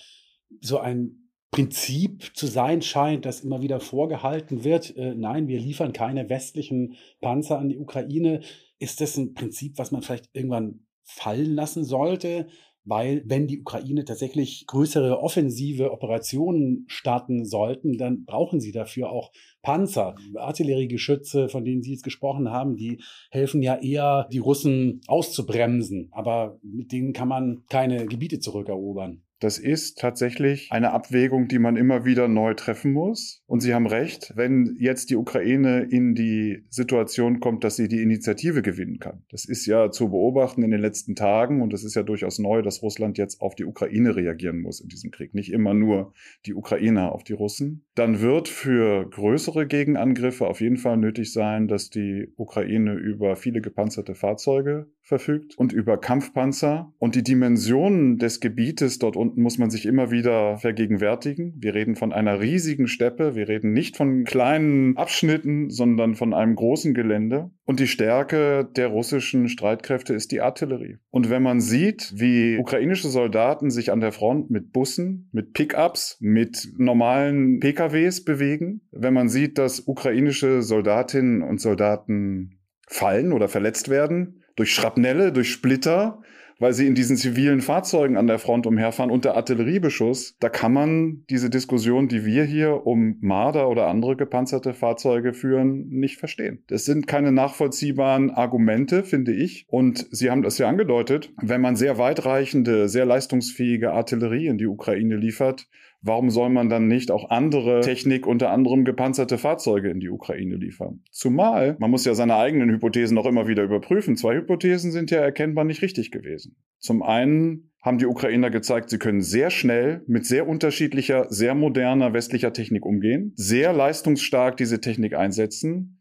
so 0.61 0.79
ein 0.79 1.25
Prinzip 1.55 2.33
zu 2.35 2.49
sein 2.49 2.83
scheint, 2.83 3.25
das 3.25 3.41
immer 3.41 3.63
wieder 3.63 3.79
vorgehalten 3.79 4.65
wird. 4.65 4.97
Äh, 4.97 5.15
nein, 5.15 5.47
wir 5.47 5.61
liefern 5.61 5.93
keine 5.93 6.29
westlichen 6.29 6.97
Panzer 7.21 7.61
an 7.61 7.69
die 7.69 7.79
Ukraine. 7.79 8.41
Ist 8.81 9.01
das 9.01 9.17
ein 9.17 9.35
Prinzip, 9.35 9.79
was 9.79 9.93
man 9.93 10.03
vielleicht 10.03 10.31
irgendwann 10.33 10.81
fallen 11.05 11.55
lassen 11.55 11.85
sollte? 11.85 12.49
Weil 12.85 13.23
wenn 13.27 13.47
die 13.47 13.61
Ukraine 13.61 14.05
tatsächlich 14.05 14.65
größere 14.67 15.21
offensive 15.21 15.91
Operationen 15.91 16.85
starten 16.87 17.45
sollten, 17.45 17.99
dann 17.99 18.25
brauchen 18.25 18.61
sie 18.61 18.73
dafür 18.73 19.11
auch 19.11 19.33
Panzer, 19.63 20.15
Artilleriegeschütze, 20.37 21.49
von 21.49 21.65
denen 21.65 21.83
Sie 21.83 21.93
jetzt 21.93 22.05
gesprochen 22.05 22.51
haben, 22.51 22.77
die 22.77 23.03
helfen 23.31 23.63
ja 23.63 23.77
eher, 23.77 24.29
die 24.31 24.39
Russen 24.39 25.01
auszubremsen, 25.07 26.09
aber 26.13 26.59
mit 26.63 26.93
denen 26.93 27.13
kann 27.13 27.29
man 27.29 27.65
keine 27.69 28.07
Gebiete 28.07 28.39
zurückerobern. 28.39 29.24
Das 29.41 29.59
ist 29.59 29.99
tatsächlich 29.99 30.69
eine 30.71 30.93
Abwägung, 30.93 31.49
die 31.49 31.59
man 31.59 31.77
immer 31.77 32.05
wieder 32.05 32.29
neu 32.29 32.55
treffen 32.55 32.93
muss. 32.93 33.43
Und 33.47 33.61
Sie 33.61 33.75
haben 33.75 33.87
recht, 33.87 34.33
wenn 34.37 34.77
jetzt 34.79 35.11
die 35.11 35.17
Ukraine 35.17 35.83
in 35.83 36.15
die 36.15 36.65
Situation 36.71 37.41
kommt, 37.41 37.65
dass 37.65 37.77
sie 37.77 37.89
die 37.89 38.03
Initiative 38.03 38.63
gewinnen 38.63 38.99
kann. 38.99 39.23
Das 39.31 39.45
ist 39.45 39.67
ja 39.67 39.91
zu 39.91 40.11
beobachten 40.11 40.63
in 40.63 40.71
den 40.71 40.81
letzten 40.81 41.15
Tagen 41.15 41.63
und 41.63 41.73
es 41.73 41.85
ist 41.85 41.95
ja 41.95 42.03
durchaus 42.03 42.39
neu, 42.39 42.63
dass 42.63 42.83
Russland 42.83 43.19
jetzt 43.19 43.41
auf 43.41 43.55
die 43.55 43.65
Ukraine 43.65 44.17
reagieren 44.17 44.61
muss 44.61 44.81
in 44.81 44.89
diesem 44.89 45.11
Krieg. 45.11 45.35
Nicht 45.35 45.53
immer 45.53 45.75
nur 45.75 46.13
die 46.47 46.55
Ukrainer 46.55 47.13
auf 47.13 47.25
die 47.25 47.33
Russen. 47.33 47.85
Dann 47.95 48.21
wird 48.21 48.49
für 48.49 49.09
größere 49.11 49.67
Gegenangriffe 49.67 50.47
auf 50.47 50.61
jeden 50.61 50.77
Fall 50.77 50.97
nötig 50.97 51.33
sein, 51.33 51.69
dass 51.69 51.91
die 51.91 52.33
Ukraine 52.37 52.95
über 52.95 53.37
viele 53.37 53.61
gepanzerte 53.61 54.15
Fahrzeuge 54.15 54.87
verfügt 55.03 55.57
und 55.59 55.73
über 55.73 55.99
Kampfpanzer 55.99 56.93
und 56.99 57.15
die 57.15 57.23
Dimensionen 57.23 58.19
des 58.19 58.41
Gebietes 58.41 58.99
dort 58.99 59.17
unten 59.25 59.41
muss 59.41 59.57
man 59.57 59.71
sich 59.71 59.87
immer 59.87 60.11
wieder 60.11 60.59
vergegenwärtigen. 60.59 61.55
Wir 61.57 61.75
reden 61.75 61.97
von 61.97 62.13
einer 62.13 62.41
riesigen 62.41 62.89
Steppe. 62.89 63.35
Wir 63.35 63.49
reden 63.49 63.73
nicht 63.73 63.97
von 63.97 64.25
kleinen 64.25 64.99
Abschnitten, 64.99 65.71
sondern 65.71 66.15
von 66.15 66.35
einem 66.35 66.55
großen 66.55 66.93
Gelände. 66.93 67.51
Und 67.65 67.81
die 67.81 67.87
Stärke 67.87 68.69
der 68.77 68.89
russischen 68.89 69.49
Streitkräfte 69.49 70.13
ist 70.13 70.31
die 70.31 70.43
Artillerie. 70.43 70.99
Und 71.11 71.31
wenn 71.31 71.43
man 71.43 71.61
sieht, 71.61 72.13
wie 72.17 72.59
ukrainische 72.59 73.09
Soldaten 73.09 73.71
sich 73.71 73.91
an 73.91 74.01
der 74.01 74.13
Front 74.13 74.51
mit 74.51 74.73
Bussen, 74.73 75.31
mit 75.33 75.55
Pickups, 75.55 76.19
mit 76.21 76.69
normalen 76.77 77.61
PKWs 77.61 78.25
bewegen, 78.25 78.83
wenn 78.93 79.15
man 79.15 79.31
sieht, 79.31 79.57
dass 79.57 79.81
ukrainische 79.81 80.61
Soldatinnen 80.61 81.43
und 81.43 81.63
Soldaten 81.63 82.59
fallen 82.87 83.33
oder 83.33 83.49
verletzt 83.49 83.89
werden, 83.89 84.43
durch 84.57 84.75
Schrapnelle, 84.75 85.33
durch 85.33 85.51
Splitter, 85.51 86.21
weil 86.59 86.73
sie 86.73 86.87
in 86.87 86.95
diesen 86.95 87.17
zivilen 87.17 87.61
Fahrzeugen 87.61 88.17
an 88.17 88.27
der 88.27 88.39
Front 88.39 88.67
umherfahren 88.67 89.11
unter 89.11 89.37
Artilleriebeschuss. 89.37 90.37
Da 90.41 90.49
kann 90.49 90.73
man 90.73 91.25
diese 91.31 91.51
Diskussion, 91.51 92.09
die 92.09 92.25
wir 92.25 92.45
hier 92.45 92.87
um 92.87 93.17
Marder 93.21 93.69
oder 93.69 93.89
andere 93.89 94.17
gepanzerte 94.17 94.75
Fahrzeuge 94.75 95.33
führen, 95.33 95.89
nicht 95.89 96.19
verstehen. 96.19 96.63
Das 96.69 96.85
sind 96.85 97.07
keine 97.07 97.33
nachvollziehbaren 97.33 98.31
Argumente, 98.31 99.03
finde 99.03 99.33
ich. 99.33 99.67
Und 99.69 100.07
Sie 100.11 100.31
haben 100.31 100.43
das 100.43 100.59
ja 100.59 100.69
angedeutet, 100.69 101.33
wenn 101.41 101.61
man 101.61 101.77
sehr 101.77 101.99
weitreichende, 101.99 102.89
sehr 102.89 103.07
leistungsfähige 103.07 103.93
Artillerie 103.93 104.47
in 104.47 104.59
die 104.59 104.67
Ukraine 104.67 105.17
liefert, 105.17 105.67
Warum 106.07 106.29
soll 106.29 106.51
man 106.51 106.69
dann 106.69 106.87
nicht 106.87 107.11
auch 107.11 107.31
andere 107.31 107.81
Technik, 107.81 108.27
unter 108.27 108.51
anderem 108.51 108.85
gepanzerte 108.85 109.39
Fahrzeuge 109.39 109.89
in 109.89 110.01
die 110.01 110.11
Ukraine 110.11 110.57
liefern? 110.57 111.01
Zumal, 111.11 111.77
man 111.79 111.91
muss 111.91 112.05
ja 112.05 112.15
seine 112.15 112.37
eigenen 112.37 112.69
Hypothesen 112.69 113.17
auch 113.17 113.25
immer 113.25 113.49
wieder 113.49 113.63
überprüfen. 113.63 114.15
Zwei 114.15 114.37
Hypothesen 114.37 114.93
sind 114.93 115.11
ja 115.11 115.21
erkennbar 115.21 115.65
nicht 115.65 115.81
richtig 115.81 116.11
gewesen. 116.11 116.57
Zum 116.79 117.03
einen 117.03 117.71
haben 117.81 117.97
die 117.97 118.07
Ukrainer 118.07 118.51
gezeigt, 118.51 118.91
sie 118.91 118.99
können 118.99 119.23
sehr 119.23 119.49
schnell 119.49 120.03
mit 120.07 120.27
sehr 120.27 120.47
unterschiedlicher, 120.47 121.27
sehr 121.31 121.55
moderner 121.55 122.13
westlicher 122.13 122.53
Technik 122.53 122.85
umgehen, 122.85 123.33
sehr 123.37 123.73
leistungsstark 123.73 124.59
diese 124.59 124.83
Technik 124.83 125.15
einsetzen 125.15 125.94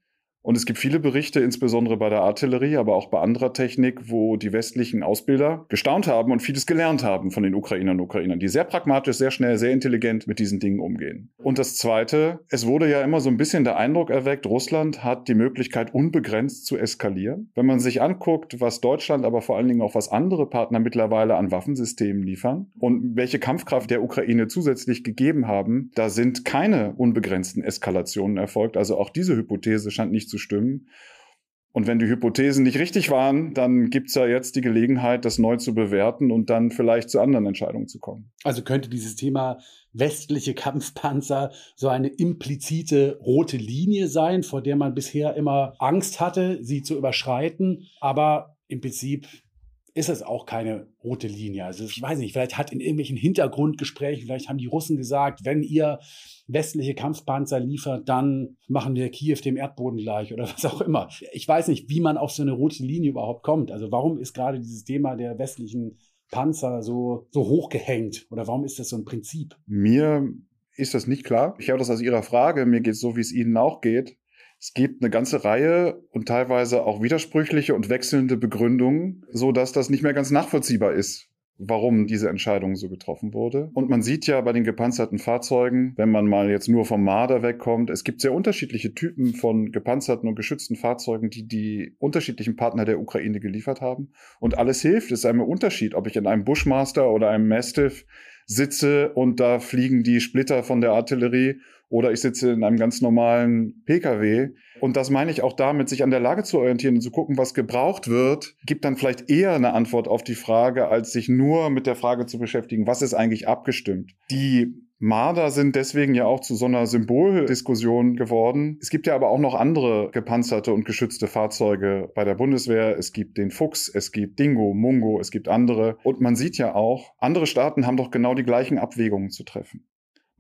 und 0.44 0.58
es 0.58 0.66
gibt 0.66 0.78
viele 0.78 1.00
Berichte, 1.00 1.40
insbesondere 1.40 1.96
bei 1.96 2.10
der 2.10 2.22
Artillerie, 2.22 2.76
aber 2.76 2.96
auch 2.96 3.08
bei 3.08 3.22
anderer 3.22 3.54
Technik, 3.54 4.10
wo 4.10 4.36
die 4.36 4.52
westlichen 4.52 5.02
Ausbilder 5.02 5.66
gestaunt 5.70 6.06
haben 6.06 6.34
und 6.34 6.42
vieles 6.42 6.66
gelernt 6.66 7.02
haben 7.02 7.32
von 7.32 7.44
den 7.44 7.56
Ukrainern 7.56 7.98
und 7.98 8.06
Ukrainern, 8.06 8.40
die 8.40 8.50
sehr 8.50 8.66
pragmatisch, 8.66 9.16
sehr 9.16 9.32
schnell, 9.32 9.58
sehr 9.58 9.72
intelligent 9.72 10.28
mit 10.28 10.40
diesen 10.40 10.60
Dingen 10.60 10.82
umgehen. 10.82 11.32
Und 11.38 11.60
das 11.60 11.78
Zweite, 11.78 12.42
es 12.50 12.68
wurde 12.68 12.90
ja 12.90 13.02
immer 13.02 13.22
so 13.22 13.30
ein 13.30 13.38
bisschen 13.38 13.64
der 13.64 13.78
Eindruck 13.78 14.10
erweckt, 14.10 14.46
Russland 14.46 15.02
hat 15.02 15.30
die 15.30 15.34
Möglichkeit, 15.34 15.94
unbegrenzt 15.94 16.66
zu 16.66 16.78
eskalieren. 16.78 17.50
Wenn 17.56 17.66
man 17.66 17.80
sich 17.80 18.02
anguckt, 18.02 18.60
was 18.60 18.82
Deutschland, 18.82 19.24
aber 19.24 19.42
vor 19.42 19.56
allen 19.56 19.70
Dingen 19.70 19.82
auch 19.82 19.96
was 19.96 20.10
andere 20.10 20.50
Partner 20.50 20.80
mittlerweile 20.80 21.36
an 21.36 21.52
Waffensystemen 21.52 22.22
liefern 22.22 22.68
und 22.80 23.16
welche 23.16 23.40
Kampfkraft 23.40 23.90
der 23.90 24.04
Ukraine 24.04 24.50
zusätzlich 24.50 25.06
gegeben 25.06 25.48
haben, 25.48 25.92
da 25.96 26.10
sind 26.10 26.44
keine 26.44 26.96
unbegrenzten 26.98 27.64
Eskalationen 27.64 28.36
erfolgt. 28.36 28.76
Also 28.76 28.98
auch 28.98 29.10
diese 29.10 29.38
Hypothese 29.38 29.90
scheint 29.90 30.12
nicht 30.12 30.33
zu 30.34 30.40
stimmen. 30.40 30.88
Und 31.76 31.88
wenn 31.88 31.98
die 31.98 32.08
Hypothesen 32.08 32.64
nicht 32.64 32.78
richtig 32.78 33.10
waren, 33.10 33.54
dann 33.54 33.90
gibt 33.90 34.10
es 34.10 34.16
ja 34.16 34.28
jetzt 34.28 34.56
die 34.56 34.62
Gelegenheit, 34.62 35.26
das 35.26 35.40
neu 35.40 35.58
zu 35.58 35.74
bewerten 35.74 36.32
und 36.32 36.52
dann 36.52 36.70
vielleicht 36.70 37.10
zu 37.10 37.20
anderen 37.20 37.48
Entscheidungen 37.48 37.88
zu 37.88 38.00
kommen. 38.00 38.32
Also 38.44 38.64
könnte 38.64 38.90
dieses 38.90 39.16
Thema 39.16 39.58
westliche 39.92 40.54
Kampfpanzer 40.54 41.52
so 41.76 41.88
eine 41.88 42.10
implizite 42.10 43.18
rote 43.22 43.58
Linie 43.58 44.08
sein, 44.08 44.44
vor 44.44 44.62
der 44.62 44.76
man 44.76 44.94
bisher 44.94 45.36
immer 45.36 45.76
Angst 45.80 46.20
hatte, 46.20 46.64
sie 46.64 46.84
zu 46.84 46.96
überschreiten. 46.96 47.88
Aber 48.00 48.56
im 48.68 48.80
Prinzip 48.80 49.28
ist 49.96 50.10
es 50.10 50.24
auch 50.24 50.46
keine 50.46 50.88
rote 51.04 51.28
Linie. 51.28 51.66
Also 51.66 51.86
ich 51.86 52.02
weiß 52.02 52.18
nicht, 52.18 52.34
vielleicht 52.34 52.58
hat 52.58 52.72
in 52.72 52.80
irgendwelchen 52.80 53.18
Hintergrundgesprächen, 53.18 54.26
vielleicht 54.26 54.50
haben 54.50 54.58
die 54.58 54.66
Russen 54.66 54.98
gesagt, 54.98 55.46
wenn 55.46 55.62
ihr 55.62 56.00
westliche 56.48 56.96
Kampfpanzer 56.96 57.60
liefert, 57.60 58.10
dann 58.10 58.58
machen 58.68 58.96
wir 58.96 59.10
Kiew 59.10 59.38
dem 59.38 59.56
Erdboden 59.56 60.00
gleich 60.00 60.34
oder 60.34 60.44
was 60.54 60.66
auch 60.66 60.82
immer. 60.82 61.10
Ich 61.32 61.48
weiß 61.48 61.68
nicht, 61.68 61.90
wie 61.90 62.02
man 62.02 62.18
auf 62.18 62.32
so 62.32 62.42
eine 62.42 62.54
rote 62.54 62.84
Linie 62.84 63.12
überhaupt 63.12 63.44
kommt. 63.44 63.72
Also 63.72 63.92
warum 63.92 64.18
ist 64.18 64.34
gerade 64.34 64.60
dieses 64.60 64.84
Thema 64.84 65.16
der 65.16 65.38
westlichen 65.38 66.00
Panzer 66.32 66.82
so, 66.82 67.28
so 67.30 67.48
hochgehängt 67.48 68.26
oder 68.32 68.48
warum 68.48 68.66
ist 68.66 68.80
das 68.80 68.90
so 68.90 68.98
ein 68.98 69.06
Prinzip? 69.06 69.56
Mir 69.68 70.34
ist 70.76 70.96
das 70.96 71.06
nicht 71.06 71.24
klar. 71.24 71.56
Ich 71.60 71.70
habe 71.70 71.78
das 71.78 71.92
aus 71.92 72.02
Ihrer 72.02 72.24
Frage. 72.24 72.66
Mir 72.66 72.82
geht 72.82 72.94
es 72.94 73.00
so, 73.00 73.16
wie 73.16 73.22
es 73.22 73.32
Ihnen 73.32 73.56
auch 73.58 73.82
geht. 73.82 74.18
Es 74.64 74.74
gibt 74.74 75.04
eine 75.04 75.10
ganze 75.10 75.44
Reihe 75.44 76.02
und 76.12 76.26
teilweise 76.26 76.86
auch 76.86 77.04
widersprüchliche 77.04 77.76
und 77.76 77.90
wechselnde 77.90 78.38
Begründungen, 78.38 79.26
so 79.30 79.52
dass 79.52 79.74
das 79.74 79.90
nicht 79.90 80.04
mehr 80.04 80.14
ganz 80.14 80.32
nachvollziehbar 80.32 80.94
ist, 80.94 81.28
warum 81.58 82.08
diese 82.08 82.30
Entscheidung 82.30 82.78
so 82.78 82.88
getroffen 82.88 83.34
wurde. 83.34 83.72
Und 83.74 83.90
man 83.90 84.02
sieht 84.02 84.26
ja 84.26 84.40
bei 84.40 84.54
den 84.54 84.64
gepanzerten 84.64 85.20
Fahrzeugen, 85.20 85.92
wenn 85.98 86.12
man 86.12 86.28
mal 86.28 86.50
jetzt 86.50 86.70
nur 86.70 86.86
vom 86.86 87.04
Marder 87.04 87.44
wegkommt, 87.44 87.90
es 87.90 88.06
gibt 88.06 88.22
sehr 88.22 88.34
unterschiedliche 88.34 88.94
Typen 88.94 89.34
von 89.34 89.74
gepanzerten 89.74 90.30
und 90.30 90.36
geschützten 90.36 90.78
Fahrzeugen, 90.78 91.30
die 91.30 91.46
die 91.46 91.98
unterschiedlichen 92.00 92.56
Partner 92.56 92.86
der 92.86 93.02
Ukraine 93.02 93.42
geliefert 93.42 93.82
haben. 93.82 94.14
Und 94.40 94.58
alles 94.58 94.82
hilft. 94.82 95.12
Es 95.12 95.20
ist 95.20 95.26
ein 95.26 95.42
Unterschied, 95.42 95.94
ob 95.94 96.08
ich 96.08 96.16
in 96.16 96.26
einem 96.26 96.46
Bushmaster 96.46 97.12
oder 97.12 97.32
einem 97.32 97.50
Mastiff 97.50 98.06
sitze 98.46 99.12
und 99.14 99.42
da 99.42 99.60
fliegen 99.60 100.04
die 100.04 100.22
Splitter 100.22 100.64
von 100.64 100.80
der 100.80 100.92
Artillerie 100.92 101.60
oder 101.94 102.12
ich 102.12 102.22
sitze 102.22 102.52
in 102.52 102.64
einem 102.64 102.78
ganz 102.78 103.02
normalen 103.02 103.84
Pkw. 103.86 104.50
Und 104.82 104.98
das 104.98 105.12
meine 105.12 105.30
ich 105.30 105.44
auch 105.44 105.54
damit, 105.54 105.90
sich 105.90 106.02
an 106.02 106.10
der 106.10 106.20
Lage 106.20 106.42
zu 106.42 106.58
orientieren 106.58 106.96
und 106.96 107.02
zu 107.02 107.12
gucken, 107.12 107.38
was 107.38 107.54
gebraucht 107.54 108.08
wird, 108.08 108.56
gibt 108.66 108.84
dann 108.84 108.98
vielleicht 108.98 109.30
eher 109.30 109.54
eine 109.54 109.74
Antwort 109.74 110.08
auf 110.08 110.24
die 110.24 110.34
Frage, 110.34 110.88
als 110.88 111.12
sich 111.12 111.30
nur 111.30 111.70
mit 111.70 111.86
der 111.86 111.96
Frage 111.96 112.26
zu 112.26 112.40
beschäftigen, 112.40 112.88
was 112.88 113.04
ist 113.04 113.14
eigentlich 113.14 113.48
abgestimmt. 113.48 114.16
Die 114.32 114.74
Marder 114.98 115.52
sind 115.52 115.76
deswegen 115.76 116.16
ja 116.16 116.26
auch 116.26 116.40
zu 116.40 116.56
so 116.56 116.66
einer 116.66 116.88
Symboldiskussion 116.88 118.16
geworden. 118.16 118.80
Es 118.82 118.90
gibt 118.90 119.06
ja 119.06 119.14
aber 119.14 119.30
auch 119.30 119.38
noch 119.38 119.54
andere 119.54 120.10
gepanzerte 120.12 120.74
und 120.74 120.86
geschützte 120.86 121.28
Fahrzeuge 121.28 122.10
bei 122.16 122.24
der 122.24 122.34
Bundeswehr. 122.34 122.98
Es 122.98 123.14
gibt 123.14 123.38
den 123.38 123.52
Fuchs, 123.52 123.88
es 123.88 124.12
gibt 124.12 124.40
Dingo, 124.40 124.74
Mungo, 124.74 125.20
es 125.20 125.30
gibt 125.30 125.48
andere. 125.48 125.98
Und 126.04 126.22
man 126.22 126.36
sieht 126.36 126.58
ja 126.58 126.74
auch, 126.74 127.14
andere 127.20 127.46
Staaten 127.46 127.86
haben 127.86 127.98
doch 127.98 128.10
genau 128.10 128.34
die 128.34 128.44
gleichen 128.44 128.80
Abwägungen 128.80 129.30
zu 129.30 129.44
treffen. 129.44 129.86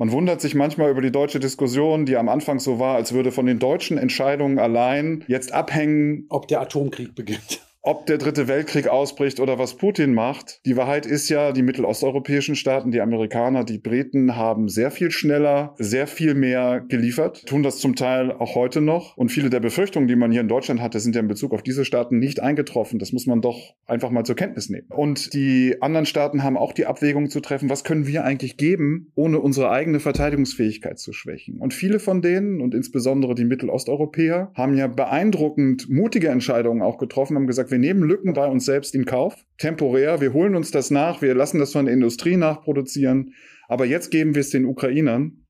Man 0.03 0.11
wundert 0.11 0.41
sich 0.41 0.53
manchmal 0.53 0.91
über 0.91 1.01
die 1.01 1.13
deutsche 1.13 1.39
Diskussion, 1.39 2.05
die 2.05 2.17
am 2.17 2.27
Anfang 2.27 2.59
so 2.59 2.77
war, 2.77 2.95
als 2.95 3.13
würde 3.13 3.31
von 3.31 3.45
den 3.45 3.57
deutschen 3.57 3.97
Entscheidungen 3.97 4.59
allein 4.59 5.23
jetzt 5.29 5.53
abhängen, 5.53 6.25
ob 6.27 6.49
der 6.49 6.59
Atomkrieg 6.59 7.15
beginnt 7.15 7.61
ob 7.85 8.05
der 8.05 8.17
dritte 8.17 8.47
Weltkrieg 8.47 8.87
ausbricht 8.87 9.41
oder 9.41 9.59
was 9.59 9.75
Putin 9.75 10.13
macht. 10.13 10.61
Die 10.65 10.77
Wahrheit 10.77 11.05
ist 11.05 11.27
ja, 11.27 11.51
die 11.51 11.61
mittelosteuropäischen 11.61 12.55
Staaten, 12.55 12.91
die 12.91 13.01
Amerikaner, 13.01 13.65
die 13.65 13.77
Briten 13.77 14.37
haben 14.37 14.69
sehr 14.69 14.89
viel 14.89 15.11
schneller, 15.11 15.75
sehr 15.77 16.07
viel 16.07 16.33
mehr 16.33 16.79
geliefert, 16.87 17.45
tun 17.45 17.61
das 17.61 17.79
zum 17.79 17.95
Teil 17.97 18.31
auch 18.31 18.55
heute 18.55 18.79
noch. 18.79 19.17
Und 19.17 19.29
viele 19.33 19.49
der 19.49 19.59
Befürchtungen, 19.59 20.07
die 20.07 20.15
man 20.15 20.31
hier 20.31 20.39
in 20.39 20.47
Deutschland 20.47 20.81
hatte, 20.81 21.01
sind 21.01 21.13
ja 21.15 21.21
in 21.21 21.27
Bezug 21.27 21.53
auf 21.53 21.61
diese 21.61 21.83
Staaten 21.83 22.19
nicht 22.19 22.39
eingetroffen. 22.39 22.99
Das 22.99 23.11
muss 23.11 23.27
man 23.27 23.41
doch 23.41 23.75
einfach 23.85 24.11
mal 24.11 24.23
zur 24.23 24.37
Kenntnis 24.37 24.69
nehmen. 24.69 24.87
Und 24.87 25.33
die 25.33 25.75
anderen 25.81 26.05
Staaten 26.05 26.41
haben 26.41 26.55
auch 26.55 26.71
die 26.71 26.85
Abwägung 26.85 27.29
zu 27.29 27.41
treffen, 27.41 27.69
was 27.69 27.83
können 27.83 28.07
wir 28.07 28.23
eigentlich 28.23 28.55
geben, 28.55 29.11
ohne 29.15 29.41
unsere 29.41 29.71
eigene 29.71 29.99
Verteidigungsfähigkeit 29.99 30.99
zu 30.99 31.11
schwächen. 31.11 31.57
Und 31.57 31.73
viele 31.73 31.99
von 31.99 32.21
denen, 32.21 32.61
und 32.61 32.73
insbesondere 32.73 33.35
die 33.35 33.43
Mittelosteuropäer, 33.43 34.53
haben 34.55 34.77
ja 34.77 34.87
beeindruckend 34.87 35.89
mutige 35.89 36.29
Entscheidungen 36.29 36.81
auch 36.81 36.97
getroffen, 36.97 37.35
haben 37.35 37.47
gesagt, 37.47 37.72
wir 37.73 37.79
nehmen 37.79 38.03
Lücken 38.03 38.33
bei 38.33 38.45
uns 38.45 38.65
selbst 38.65 38.93
in 38.93 39.05
Kauf, 39.05 39.35
temporär, 39.57 40.21
wir 40.21 40.31
holen 40.31 40.55
uns 40.55 40.69
das 40.69 40.91
nach, 40.91 41.23
wir 41.23 41.33
lassen 41.33 41.57
das 41.57 41.71
von 41.71 41.85
der 41.85 41.93
Industrie 41.95 42.37
nachproduzieren, 42.37 43.33
aber 43.67 43.85
jetzt 43.85 44.11
geben 44.11 44.35
wir 44.35 44.41
es 44.41 44.51
den 44.51 44.65
Ukrainern, 44.65 45.47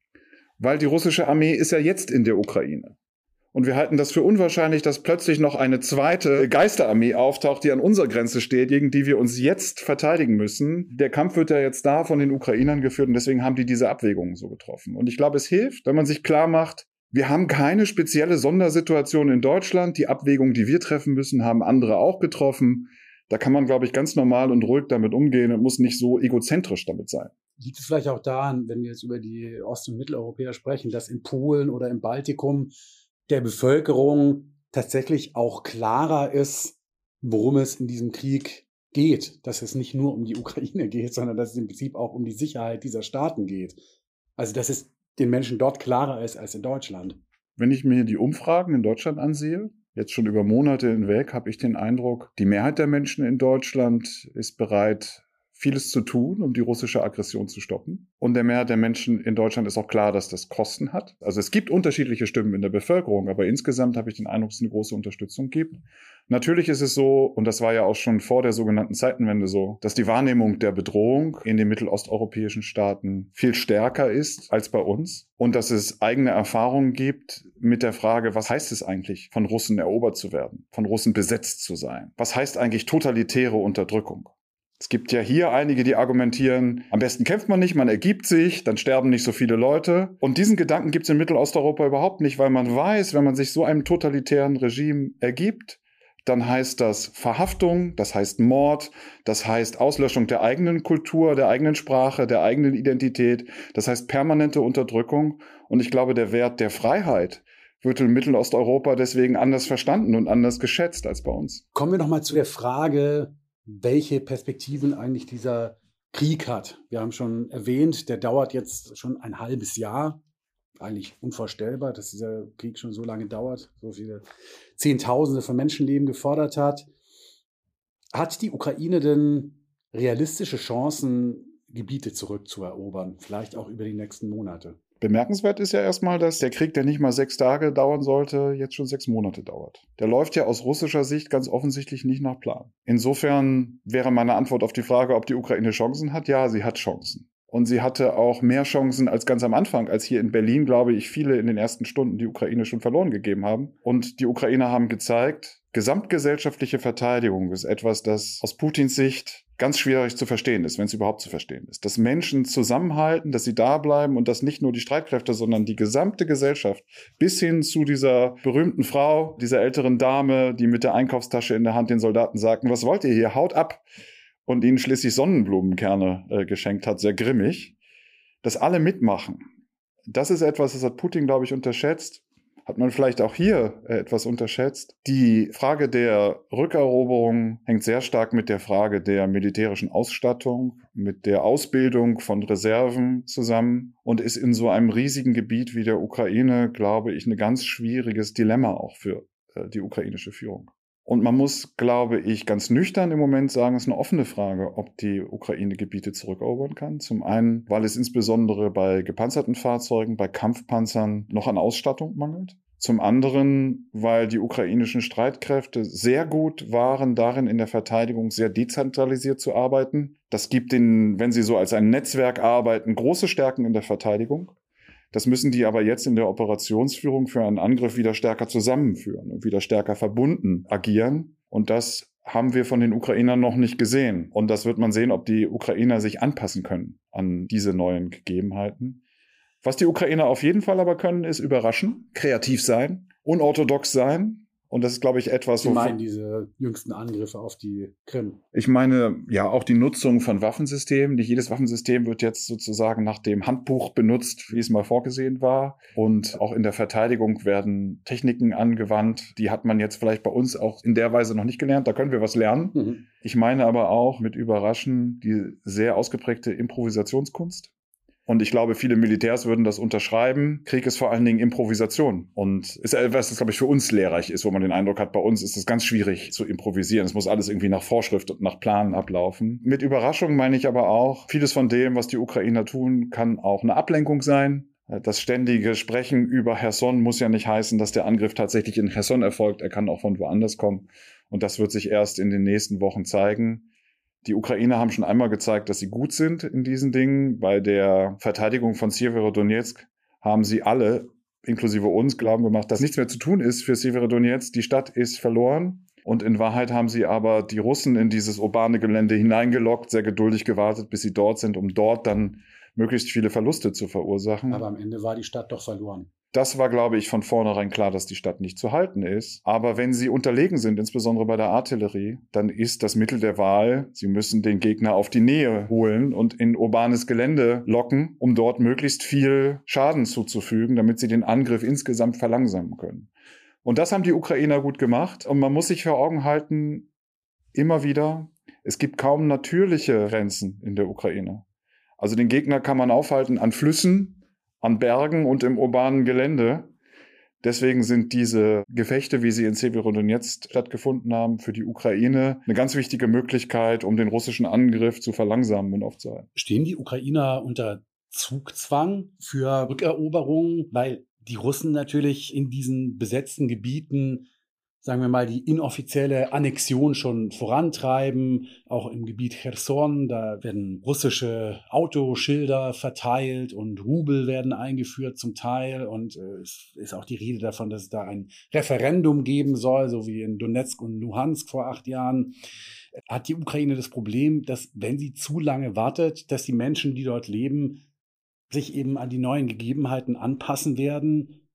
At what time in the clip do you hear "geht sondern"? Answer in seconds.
40.90-41.38